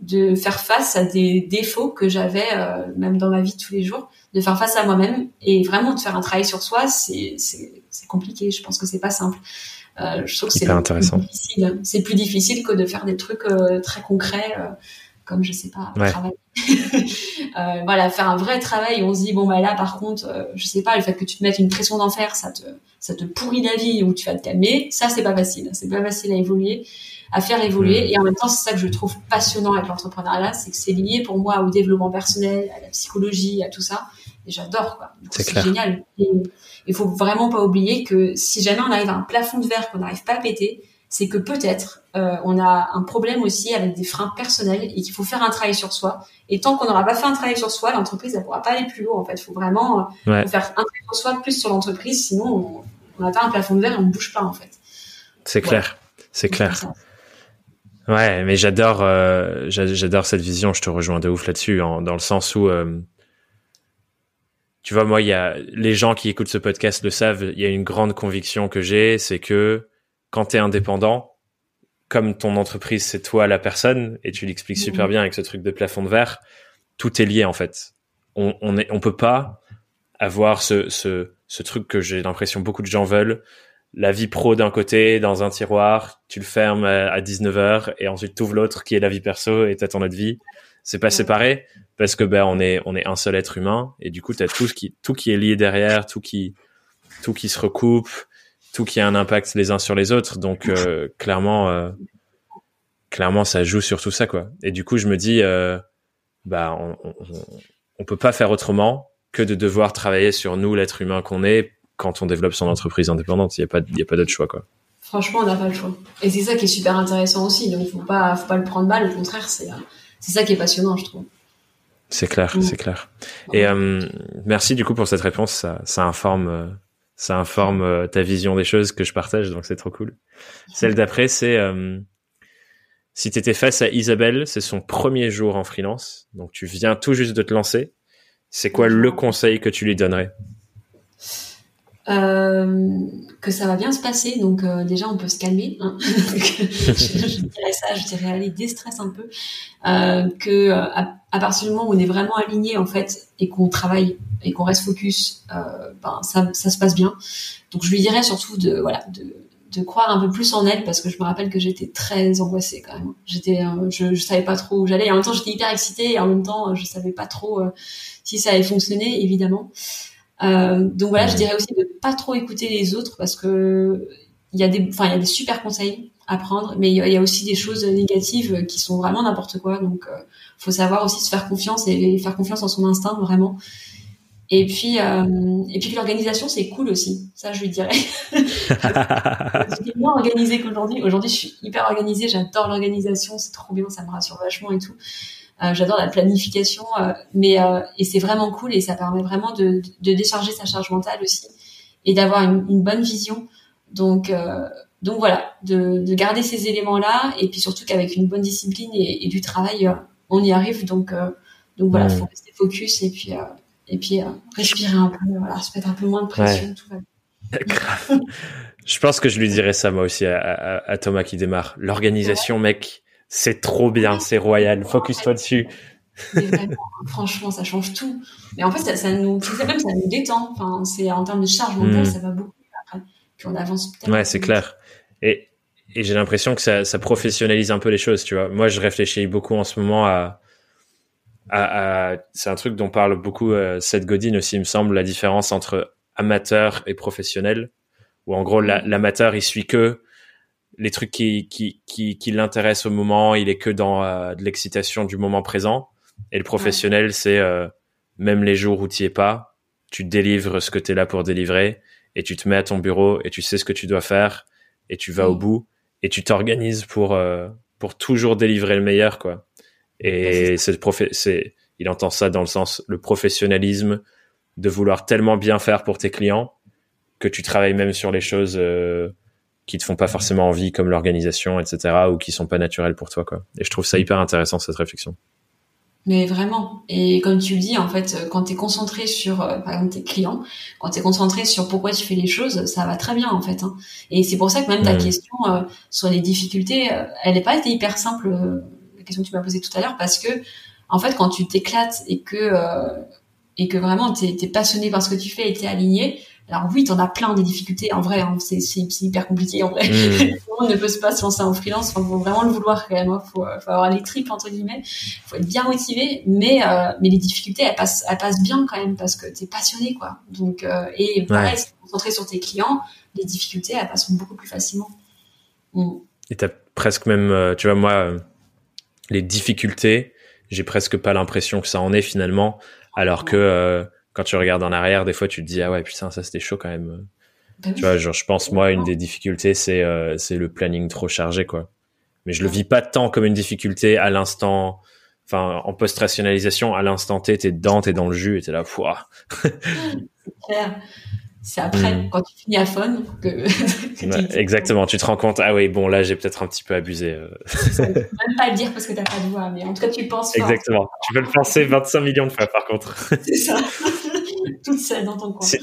[0.00, 3.74] de faire face à des défauts que j'avais euh, même dans ma vie de tous
[3.74, 6.86] les jours, de faire face à moi-même et vraiment de faire un travail sur soi,
[6.88, 7.36] c'est
[8.08, 8.50] compliqué.
[8.50, 9.38] Je pense que c'est pas simple.
[10.00, 11.18] Euh, je trouve que c'est intéressant.
[11.18, 11.78] difficile.
[11.82, 14.56] C'est plus difficile que de faire des trucs euh, très concrets,
[15.26, 16.36] comme je sais pas, travailler.
[17.84, 19.02] voilà, faire un vrai travail.
[19.02, 21.36] On se dit bon bah là par contre, je sais pas, le fait que tu
[21.36, 22.62] te mettes une pression d'enfer, ça te
[23.00, 24.88] ça te pourrit la vie ou tu vas te calmer.
[24.90, 25.68] Ça c'est pas facile.
[25.74, 26.86] C'est pas facile à évoluer
[27.32, 28.02] à faire évoluer.
[28.02, 28.10] Mm.
[28.10, 30.92] Et en même temps, c'est ça que je trouve passionnant avec l'entrepreneuriat, c'est que c'est
[30.92, 34.08] lié pour moi au développement personnel, à la psychologie, à tout ça.
[34.46, 35.12] Et j'adore, quoi.
[35.30, 36.04] C'est génial.
[36.86, 39.90] Il faut vraiment pas oublier que si jamais on arrive à un plafond de verre
[39.90, 43.94] qu'on n'arrive pas à péter, c'est que peut-être euh, on a un problème aussi avec
[43.94, 46.24] des freins personnels et qu'il faut faire un travail sur soi.
[46.48, 48.86] Et tant qu'on n'aura pas fait un travail sur soi, l'entreprise ne pourra pas aller
[48.86, 49.18] plus haut.
[49.18, 52.84] En fait, il faut vraiment euh, faire un travail sur soi plus sur l'entreprise, sinon
[53.18, 54.70] on, on, atteint un plafond de verre et on ne bouge pas en fait.
[55.44, 55.98] C'est clair,
[56.32, 56.92] c'est clair.
[58.10, 60.72] Ouais, mais j'adore, euh, j'adore cette vision.
[60.72, 62.98] Je te rejoins de ouf là-dessus, dans le sens où, euh,
[64.82, 67.44] tu vois, moi, il y a les gens qui écoutent ce podcast le savent.
[67.44, 69.88] Il y a une grande conviction que j'ai, c'est que
[70.30, 71.36] quand tu es indépendant,
[72.08, 74.82] comme ton entreprise c'est toi la personne, et tu l'expliques mmh.
[74.82, 76.40] super bien avec ce truc de plafond de verre,
[76.98, 77.92] tout est lié en fait.
[78.34, 79.62] On on, est, on peut pas
[80.18, 83.44] avoir ce ce, ce truc que j'ai l'impression beaucoup de gens veulent
[83.94, 88.34] la vie pro d'un côté dans un tiroir, tu le fermes à 19h et ensuite
[88.34, 90.38] tu ouvres l'autre qui est la vie perso et t'as ton autre vie.
[90.82, 91.66] C'est pas séparé
[91.96, 94.42] parce que ben on est on est un seul être humain et du coup tu
[94.42, 96.54] as tout ce qui tout qui est lié derrière, tout qui
[97.22, 98.08] tout qui se recoupe,
[98.72, 100.38] tout qui a un impact les uns sur les autres.
[100.38, 101.90] Donc euh, clairement euh,
[103.10, 104.50] clairement ça joue sur tout ça quoi.
[104.62, 105.78] Et du coup je me dis euh,
[106.44, 107.14] bah on, on,
[107.98, 111.72] on peut pas faire autrement que de devoir travailler sur nous l'être humain qu'on est
[112.00, 113.58] quand on développe son entreprise indépendante.
[113.58, 114.64] Il n'y a pas, il a pas d'autre choix, quoi.
[115.00, 115.94] Franchement, on n'a pas le choix.
[116.22, 117.70] Et c'est ça qui est super intéressant aussi.
[117.70, 119.10] Donc, faut pas, faut pas le prendre mal.
[119.10, 119.68] Au contraire, c'est,
[120.18, 121.24] c'est ça qui est passionnant, je trouve.
[122.08, 122.62] C'est clair, mm.
[122.62, 123.10] c'est clair.
[123.52, 124.00] Et euh,
[124.46, 125.52] merci du coup pour cette réponse.
[125.52, 126.66] Ça, ça informe, euh,
[127.16, 129.50] ça informe euh, ta vision des choses que je partage.
[129.50, 130.16] Donc c'est trop cool.
[130.72, 131.58] Celle d'après, c'est
[133.12, 136.28] si tu étais face à Isabelle, c'est son premier jour en freelance.
[136.32, 137.92] Donc tu viens tout juste de te lancer.
[138.48, 140.32] C'est quoi le conseil que tu lui donnerais?
[141.20, 141.49] euh,
[142.18, 144.38] que ça va bien se passer.
[144.38, 145.76] Donc euh, déjà, on peut se calmer.
[145.80, 145.96] Hein.
[146.00, 149.28] je, dirais ça, je dirais aller déstresse un peu.
[149.86, 153.68] Euh, que à, partir du moment où on est vraiment aligné en fait et qu'on
[153.68, 155.44] travaille et qu'on reste focus,
[156.02, 157.14] ben ça, se passe bien.
[157.72, 159.04] Donc je lui dirais surtout de voilà
[159.72, 162.40] de croire un peu plus en elle parce que je me rappelle que j'étais très
[162.40, 163.12] angoissée quand même.
[163.24, 165.06] J'étais, euh, je, je savais pas trop où j'allais.
[165.06, 167.60] Et en même temps, j'étais hyper excitée et en même temps, je savais pas trop
[167.60, 167.70] euh,
[168.24, 169.70] si ça allait fonctionner, évidemment.
[170.42, 174.08] Euh, donc voilà, je dirais aussi de pas trop écouter les autres parce que
[174.52, 176.96] il y a des, enfin il y a des super conseils à prendre, mais il
[176.96, 179.78] y, a aussi des choses négatives qui sont vraiment n'importe quoi.
[179.78, 180.16] Donc euh,
[180.58, 183.58] faut savoir aussi se faire confiance et faire confiance en son instinct vraiment.
[184.52, 187.30] Et puis, euh, et puis l'organisation, c'est cool aussi.
[187.36, 187.94] Ça, je lui dirais.
[188.32, 191.02] J'étais moins organisée qu'aujourd'hui.
[191.04, 192.26] Aujourd'hui, je suis hyper organisée.
[192.26, 193.38] J'adore l'organisation.
[193.38, 193.88] C'est trop bien.
[193.88, 194.94] Ça me rassure vachement et tout.
[195.62, 196.84] Euh, j'adore la planification.
[196.98, 200.64] Euh, mais, euh, et c'est vraiment cool et ça permet vraiment de, de décharger sa
[200.64, 201.46] charge mentale aussi
[202.04, 203.46] et d'avoir une, une, bonne vision.
[203.92, 204.32] Donc,
[205.02, 209.26] donc voilà, de, de, garder ces éléments-là et puis surtout qu'avec une bonne discipline et,
[209.26, 209.90] et du travail,
[210.30, 210.86] on y arrive.
[210.86, 211.12] Donc,
[211.76, 213.34] donc voilà, faut rester focus et puis
[213.90, 216.74] et puis euh, respirer un peu, voilà, se mettre un peu moins de pression.
[216.74, 216.98] Tout va
[218.86, 221.74] je pense que je lui dirais ça moi aussi à, Thomas qui démarre.
[221.78, 224.84] L'organisation, mec, c'est trop bien, c'est royal.
[224.84, 225.66] Focus-toi dessus.
[227.06, 228.22] franchement, ça change tout.
[228.58, 230.52] Mais en fait, ça, ça nous, même ça nous détend.
[230.52, 232.04] Enfin, c'est en termes de charge mentale, hmm.
[232.04, 232.52] ça va beaucoup
[232.84, 233.00] après.
[233.38, 233.92] Puis on avance.
[234.06, 234.76] Ouais, c'est clair.
[235.22, 235.48] Et,
[235.94, 238.50] et j'ai l'impression que ça, ça professionnalise un peu les choses, tu vois.
[238.50, 240.40] Moi, je réfléchis beaucoup en ce moment à
[242.32, 245.52] c'est un truc dont parle beaucoup euh, Seth Godin aussi, il me semble, la différence
[245.52, 247.70] entre amateur et professionnel,
[248.26, 248.82] où en gros mm.
[248.86, 250.02] l'amateur il suit que
[250.80, 254.42] les trucs qui qui qui, qui l'intéressent au moment, il est que dans euh, de
[254.42, 255.90] l'excitation du moment présent,
[256.32, 257.68] et le professionnel c'est euh,
[258.16, 259.56] même les jours où tu es pas,
[259.92, 261.82] tu délivres ce que tu es là pour délivrer
[262.16, 264.46] et tu te mets à ton bureau et tu sais ce que tu dois faire
[264.88, 265.68] et tu vas au bout
[266.02, 269.46] et tu t'organises pour euh, pour toujours délivrer le meilleur quoi.
[270.00, 270.80] Et c'est
[271.12, 274.02] c'est, il entend ça dans le sens le professionnalisme
[274.56, 276.54] de vouloir tellement bien faire pour tes clients
[277.18, 279.10] que tu travailles même sur les choses euh,
[279.70, 283.08] qui te font pas forcément envie, comme l'organisation, etc., ou qui sont pas naturelles pour
[283.08, 283.44] toi, quoi.
[283.58, 285.16] Et je trouve ça hyper intéressant cette réflexion.
[286.06, 286.82] Mais vraiment.
[286.88, 289.92] Et comme tu le dis, en fait, quand tu es concentré sur, euh, par exemple,
[289.92, 290.42] tes clients,
[290.78, 293.42] quand tu es concentré sur pourquoi tu fais les choses, ça va très bien, en
[293.42, 293.62] fait.
[293.62, 293.74] Hein.
[294.10, 296.90] Et c'est pour ça que même ta question euh, sur les difficultés,
[297.22, 298.62] elle n'est pas été hyper simple
[299.10, 300.28] question que tu m'as posée tout à l'heure, parce que
[300.88, 303.02] en fait, quand tu t'éclates et que euh,
[303.56, 306.20] et que vraiment t'es es passionné par ce que tu fais et t'es aligné,
[306.50, 307.92] alors oui, t'en as plein des difficultés.
[307.92, 308.58] En vrai, hein, c'est
[309.00, 309.62] hyper compliqué.
[309.62, 310.36] En vrai, mmh.
[310.60, 311.92] on ne peut pas se lancer en freelance.
[311.92, 313.10] Faut vraiment le vouloir quand même.
[313.10, 313.22] Hein.
[313.32, 314.82] Faut, faut avoir les tripes entre guillemets.
[315.26, 316.22] Faut être bien motivé.
[316.26, 319.46] Mais euh, mais les difficultés, elles passent, elles passent bien quand même parce que t'es
[319.46, 320.18] passionné quoi.
[320.30, 321.64] Donc euh, et pareil, ouais.
[321.82, 322.80] concentrer sur tes clients,
[323.14, 324.88] les difficultés, elles passent beaucoup plus facilement.
[325.74, 325.90] Mmh.
[326.30, 328.12] Et t'as presque même, tu vois, moi,
[329.10, 330.14] les difficultés,
[330.48, 332.58] j'ai presque pas l'impression que ça en est finalement,
[332.94, 333.84] alors que euh,
[334.20, 336.40] quand tu regardes en arrière, des fois tu te dis ah ouais putain ça c'était
[336.40, 337.06] chaud quand même.
[337.60, 341.08] Bah tu vois, genre je pense moi une des difficultés c'est euh, le planning trop
[341.08, 341.70] chargé quoi.
[342.26, 344.82] Mais je le vis pas tant comme une difficulté à l'instant,
[345.24, 348.62] enfin en post-rationalisation à l'instant T t'es dedans, t'es dans le jus et t'es là
[348.62, 349.08] pouah.
[351.42, 352.10] C'est après, hmm.
[352.10, 354.36] quand tu finis à fun, que.
[354.38, 357.14] exactement, tu te rends compte, ah oui, bon, là, j'ai peut-être un petit peu abusé.
[357.14, 357.28] Euh.
[357.78, 359.88] peux même pas le dire parce que t'as pas de voix, mais en tout cas,
[359.88, 360.50] tu penses fort.
[360.50, 360.90] Exactement.
[361.06, 362.94] Tu peux le penser 25 millions de fois, par contre.
[363.22, 363.56] C'est ça.
[364.64, 365.48] Toute seule dans ton coin.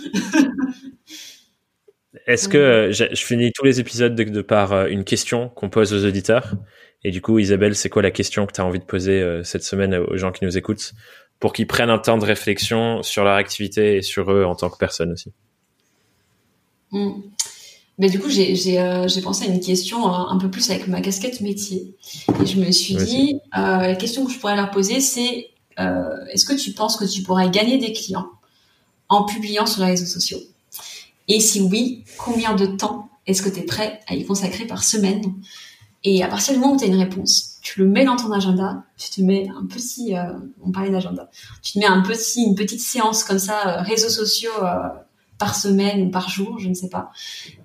[2.25, 5.93] Est-ce que euh, je, finis tous les épisodes de, par euh, une question qu'on pose
[5.93, 6.55] aux auditeurs
[7.03, 9.63] Et du coup, Isabelle, c'est quoi la question que tu as envie de poser cette
[9.63, 10.93] semaine aux gens qui nous écoutent
[11.39, 14.69] pour qu'ils prennent un temps de réflexion sur leur activité et sur eux en tant
[14.69, 15.31] que personne aussi?
[16.91, 17.21] Mm.
[17.99, 21.01] Mais du coup, j'ai euh, pensé à une question euh, un peu plus avec ma
[21.01, 21.95] casquette métier.
[22.41, 25.49] Et je me suis dit, euh, la question que je pourrais leur poser, c'est
[25.79, 28.27] euh, est-ce que tu penses que tu pourrais gagner des clients?
[29.09, 30.39] En publiant sur les réseaux sociaux
[31.27, 34.83] Et si oui, combien de temps est-ce que tu es prêt à y consacrer par
[34.83, 35.33] semaine?
[36.03, 38.31] Et à partir du moment où tu as une réponse, tu le mets dans ton
[38.31, 40.31] agenda, tu te mets un petit, euh,
[40.63, 41.29] on parlait d'agenda,
[41.61, 44.51] tu te mets un petit, une petite séance comme ça, réseaux sociaux
[45.37, 47.11] par semaine ou par jour, je ne sais pas.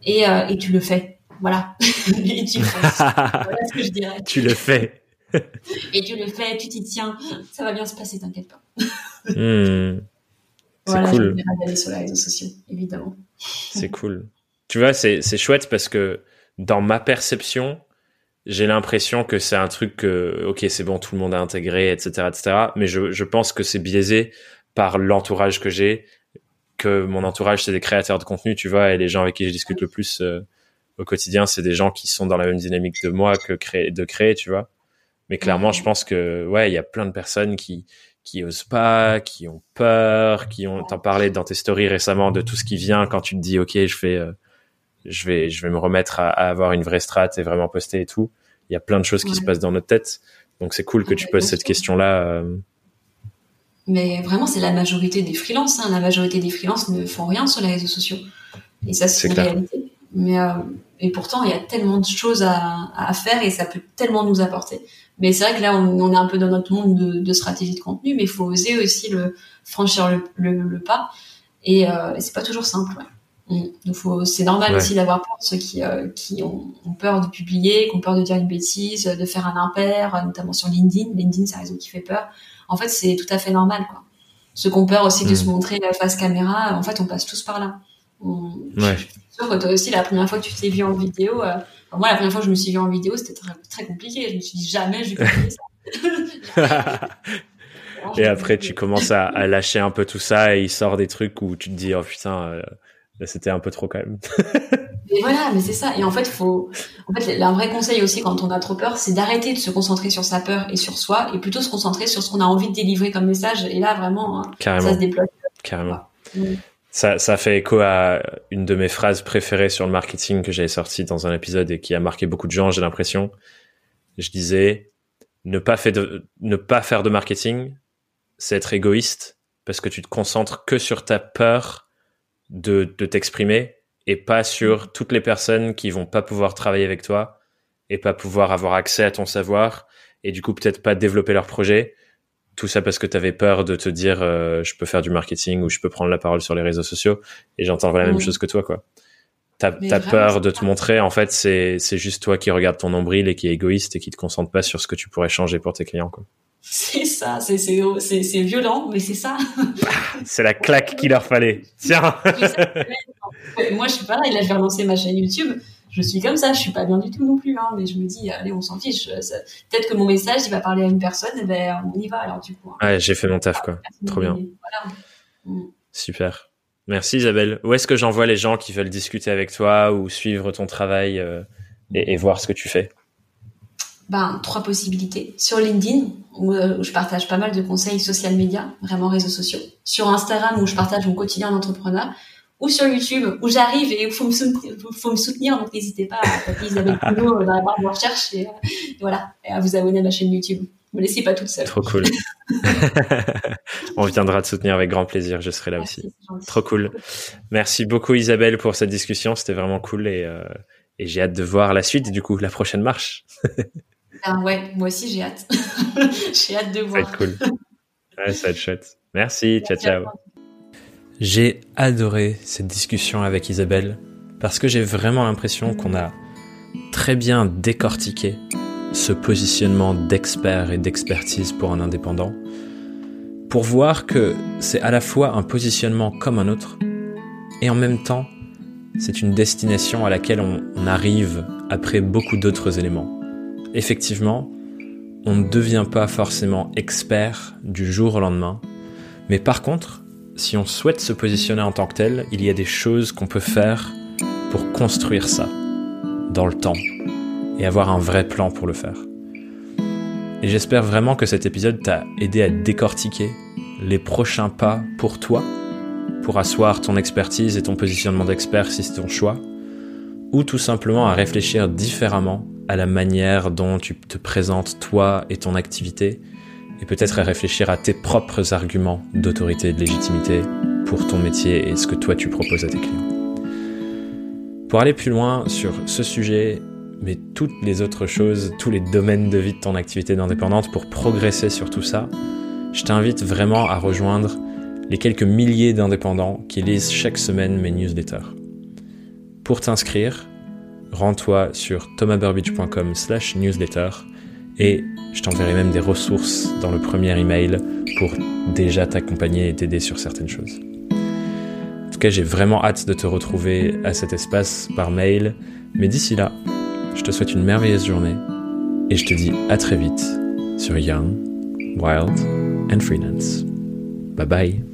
[0.05, 1.19] Et, euh, et tu le fais.
[1.41, 1.77] Voilà.
[2.25, 2.89] et tu le fais.
[2.99, 4.23] voilà ce que je dirais.
[4.25, 5.03] Tu le fais.
[5.95, 7.17] et tu le fais, tu t'y tiens.
[7.53, 8.63] Ça va bien se passer, t'inquiète pas.
[10.87, 11.37] Voilà, cool.
[11.39, 13.17] je d'aller sur les réseaux sociaux, évidemment.
[13.39, 14.27] C'est cool.
[14.69, 16.21] Tu vois, c'est chouette parce que
[16.59, 17.81] dans ma perception,
[18.47, 21.93] j'ai l'impression que c'est un truc que, ok, c'est bon, tout le monde a intégré,
[21.93, 22.57] etc., etc.
[22.77, 24.33] Mais je, je pense que c'est biaisé
[24.75, 26.07] par l'entourage que j'ai,
[26.79, 29.47] que mon entourage c'est des créateurs de contenu, tu vois, et les gens avec qui
[29.47, 30.41] je discute le plus euh,
[30.99, 33.91] au quotidien, c'est des gens qui sont dans la même dynamique de moi que créer,
[33.91, 34.71] de créer, tu vois.
[35.29, 37.87] Mais clairement, je pense que ouais, il y a plein de personnes qui
[38.25, 42.41] qui osent pas, qui ont peur, qui ont t'en parlé dans tes stories récemment de
[42.41, 44.33] tout ce qui vient quand tu te dis ok, je fais euh,
[45.05, 48.07] je vais, je vais me remettre à, avoir une vraie strat et vraiment poster et
[48.07, 48.31] tout.
[48.71, 50.21] Il y a plein de choses qui se passent dans notre tête.
[50.61, 52.23] Donc c'est cool que tu poses cette question-là.
[52.23, 52.57] Euh.
[53.89, 55.81] Mais vraiment, c'est la majorité des freelances.
[55.81, 55.89] Hein.
[55.91, 58.19] La majorité des freelances ne font rien sur les réseaux sociaux.
[58.87, 59.93] Et ça, c'est une réalité.
[60.15, 60.53] Mais euh,
[61.01, 64.25] et pourtant, il y a tellement de choses à, à, faire et ça peut tellement
[64.25, 64.81] nous apporter.
[65.19, 67.33] Mais c'est vrai que là, on, on, est un peu dans notre monde de, de
[67.33, 69.35] stratégie de contenu, mais il faut oser aussi le
[69.65, 71.11] franchir le, le, le pas.
[71.65, 72.97] Et euh, c'est pas toujours simple.
[72.99, 73.05] Ouais.
[73.53, 73.67] Mm.
[73.87, 77.97] Donc c'est normal aussi d'avoir peur ceux qui, euh, qui ont, peur de publier, qui
[77.97, 81.11] ont peur de dire une bêtise, de faire un impair, notamment sur LinkedIn.
[81.15, 82.29] LinkedIn, c'est un réseau qui fait peur.
[82.69, 83.87] En fait, c'est tout à fait normal.
[83.91, 84.03] Quoi.
[84.55, 85.49] Ceux qui ont peur aussi de se mm.
[85.49, 87.79] montrer face caméra, en fait, on passe tous par là.
[88.21, 88.97] Ouais.
[88.97, 91.43] Je suis sûre que toi aussi, la première fois que tu t'es vu en vidéo,
[91.43, 91.57] euh,
[91.99, 94.29] moi, la première fois que je me suis vu en vidéo, c'était très, très compliqué.
[94.31, 95.63] Je me suis dit jamais je vais ça.
[98.17, 101.07] et après, tu commences à, à, lâcher un peu tout ça et il sort des
[101.07, 102.63] trucs où tu te dis, oh putain, euh,
[103.27, 104.19] c'était un peu trop quand même.
[105.09, 105.97] et voilà, mais c'est ça.
[105.97, 106.71] Et en fait, faut,
[107.09, 109.71] en fait, un vrai conseil aussi quand on a trop peur, c'est d'arrêter de se
[109.71, 112.45] concentrer sur sa peur et sur soi, et plutôt se concentrer sur ce qu'on a
[112.45, 113.65] envie de délivrer comme message.
[113.65, 115.25] Et là, vraiment, hein, ça se déploie.
[115.63, 116.01] Carrément.
[116.95, 121.05] Ça, fait écho à une de mes phrases préférées sur le marketing que j'avais sorti
[121.05, 123.33] dans un épisode et qui a marqué beaucoup de gens, j'ai l'impression.
[124.19, 124.93] Je disais,
[125.47, 127.75] ne pas, faire de marketing,
[128.37, 131.89] c'est être égoïste parce que tu te concentres que sur ta peur
[132.51, 133.77] de, de t'exprimer
[134.07, 137.41] et pas sur toutes les personnes qui vont pas pouvoir travailler avec toi
[137.89, 139.87] et pas pouvoir avoir accès à ton savoir
[140.25, 141.95] et du coup peut-être pas développer leur projet.
[142.57, 145.11] Tout ça parce que tu avais peur de te dire euh, je peux faire du
[145.11, 147.21] marketing ou je peux prendre la parole sur les réseaux sociaux
[147.59, 148.85] et j'entends la même chose que toi quoi.
[149.59, 153.29] T'as as peur de te montrer en fait c'est juste toi qui regarde ton nombril
[153.29, 155.59] et qui est égoïste et qui te concentre pas sur ce que tu pourrais changer
[155.59, 156.11] pour tes clients.
[156.65, 157.57] C'est ça, c'est
[158.43, 159.37] violent, mais c'est ça.
[160.25, 161.63] c'est la claque qu'il leur fallait.
[161.77, 162.15] Tiens.
[163.73, 164.23] Moi, je suis pas là.
[164.31, 165.61] Il a fait relancer ma chaîne YouTube.
[165.93, 166.53] Je suis comme ça.
[166.53, 167.57] Je suis pas bien du tout non plus.
[167.57, 169.07] Hein, mais je me dis, allez, on s'en fiche.
[169.07, 171.39] Peut-être que mon message, il va parler à une personne.
[171.39, 172.71] Et ben, on y va alors du coup.
[172.71, 172.87] Hein.
[172.87, 173.81] Ouais, j'ai fait mon taf quoi.
[174.07, 174.37] Trop bien.
[175.45, 175.61] Mm.
[175.93, 176.49] Super.
[176.89, 177.61] Merci Isabelle.
[177.63, 181.21] Où est-ce que j'envoie les gens qui veulent discuter avec toi ou suivre ton travail
[181.21, 181.43] euh,
[181.95, 182.91] et voir ce que tu fais?
[184.09, 185.35] Ben, trois possibilités.
[185.39, 186.07] Sur LinkedIn,
[186.41, 189.61] euh, où, je partage pas mal de conseils social media, vraiment réseaux sociaux.
[189.85, 192.13] Sur Instagram, où je partage mon quotidien d'entrepreneur.
[192.63, 195.59] Ou sur YouTube, où j'arrive et où il faut, faut, me soutenir.
[195.59, 198.97] Donc, n'hésitez pas à taper Isabelle Pino dans la barre de recherche et, euh, et,
[199.01, 200.65] voilà, et à vous abonner à ma chaîne YouTube.
[200.93, 201.67] Ne me laissez pas toute seule.
[201.67, 202.05] Trop cool.
[203.97, 205.41] On viendra te soutenir avec grand plaisir.
[205.41, 206.15] Je serai là aussi.
[206.47, 206.93] Trop cool.
[207.51, 209.35] Merci beaucoup Isabelle pour cette discussion.
[209.35, 210.45] C'était vraiment cool et, euh,
[210.99, 212.13] et j'ai hâte de voir la suite.
[212.13, 213.25] Du coup, la prochaine marche.
[214.25, 215.49] Ah ouais, moi aussi j'ai hâte.
[216.33, 217.11] j'ai hâte de voir.
[217.11, 217.49] Ça va être cool.
[218.19, 218.99] Ouais, ça va être chouette.
[219.15, 220.05] Merci, ciao ciao.
[221.21, 223.99] J'ai adoré cette discussion avec Isabelle
[224.41, 226.13] parce que j'ai vraiment l'impression qu'on a
[226.91, 228.35] très bien décortiqué
[228.93, 232.33] ce positionnement d'expert et d'expertise pour un indépendant.
[233.51, 236.79] Pour voir que c'est à la fois un positionnement comme un autre
[237.61, 238.27] et en même temps
[238.99, 243.21] c'est une destination à laquelle on arrive après beaucoup d'autres éléments.
[243.75, 244.51] Effectivement,
[245.25, 248.61] on ne devient pas forcément expert du jour au lendemain,
[249.31, 250.02] mais par contre,
[250.37, 253.27] si on souhaite se positionner en tant que tel, il y a des choses qu'on
[253.27, 253.93] peut faire
[254.51, 255.49] pour construire ça
[256.31, 256.77] dans le temps
[257.59, 258.97] et avoir un vrai plan pour le faire.
[260.43, 263.31] Et j'espère vraiment que cet épisode t'a aidé à décortiquer
[263.83, 265.43] les prochains pas pour toi,
[266.23, 269.37] pour asseoir ton expertise et ton positionnement d'expert si c'est ton choix,
[270.33, 275.37] ou tout simplement à réfléchir différemment à la manière dont tu te présentes toi et
[275.37, 276.21] ton activité,
[276.83, 280.43] et peut-être à réfléchir à tes propres arguments d'autorité et de légitimité
[280.85, 283.37] pour ton métier et ce que toi tu proposes à tes clients.
[284.69, 286.61] Pour aller plus loin sur ce sujet,
[287.01, 290.91] mais toutes les autres choses, tous les domaines de vie de ton activité d'indépendante, pour
[290.91, 292.09] progresser sur tout ça,
[292.73, 294.37] je t'invite vraiment à rejoindre
[294.91, 298.35] les quelques milliers d'indépendants qui lisent chaque semaine mes newsletters.
[299.45, 300.29] Pour t'inscrire,
[300.91, 303.91] rends-toi sur thomasburbidge.com slash newsletter
[304.59, 307.59] et je t'enverrai même des ressources dans le premier email
[307.99, 308.11] pour
[308.55, 310.61] déjà t'accompagner et t'aider sur certaines choses.
[310.91, 315.35] En tout cas, j'ai vraiment hâte de te retrouver à cet espace par mail,
[315.75, 316.33] mais d'ici là,
[316.95, 318.17] je te souhaite une merveilleuse journée
[318.91, 320.05] et je te dis à très vite
[320.59, 321.15] sur Young,
[321.79, 322.19] Wild
[322.73, 323.45] and Freelance.
[324.17, 324.72] Bye bye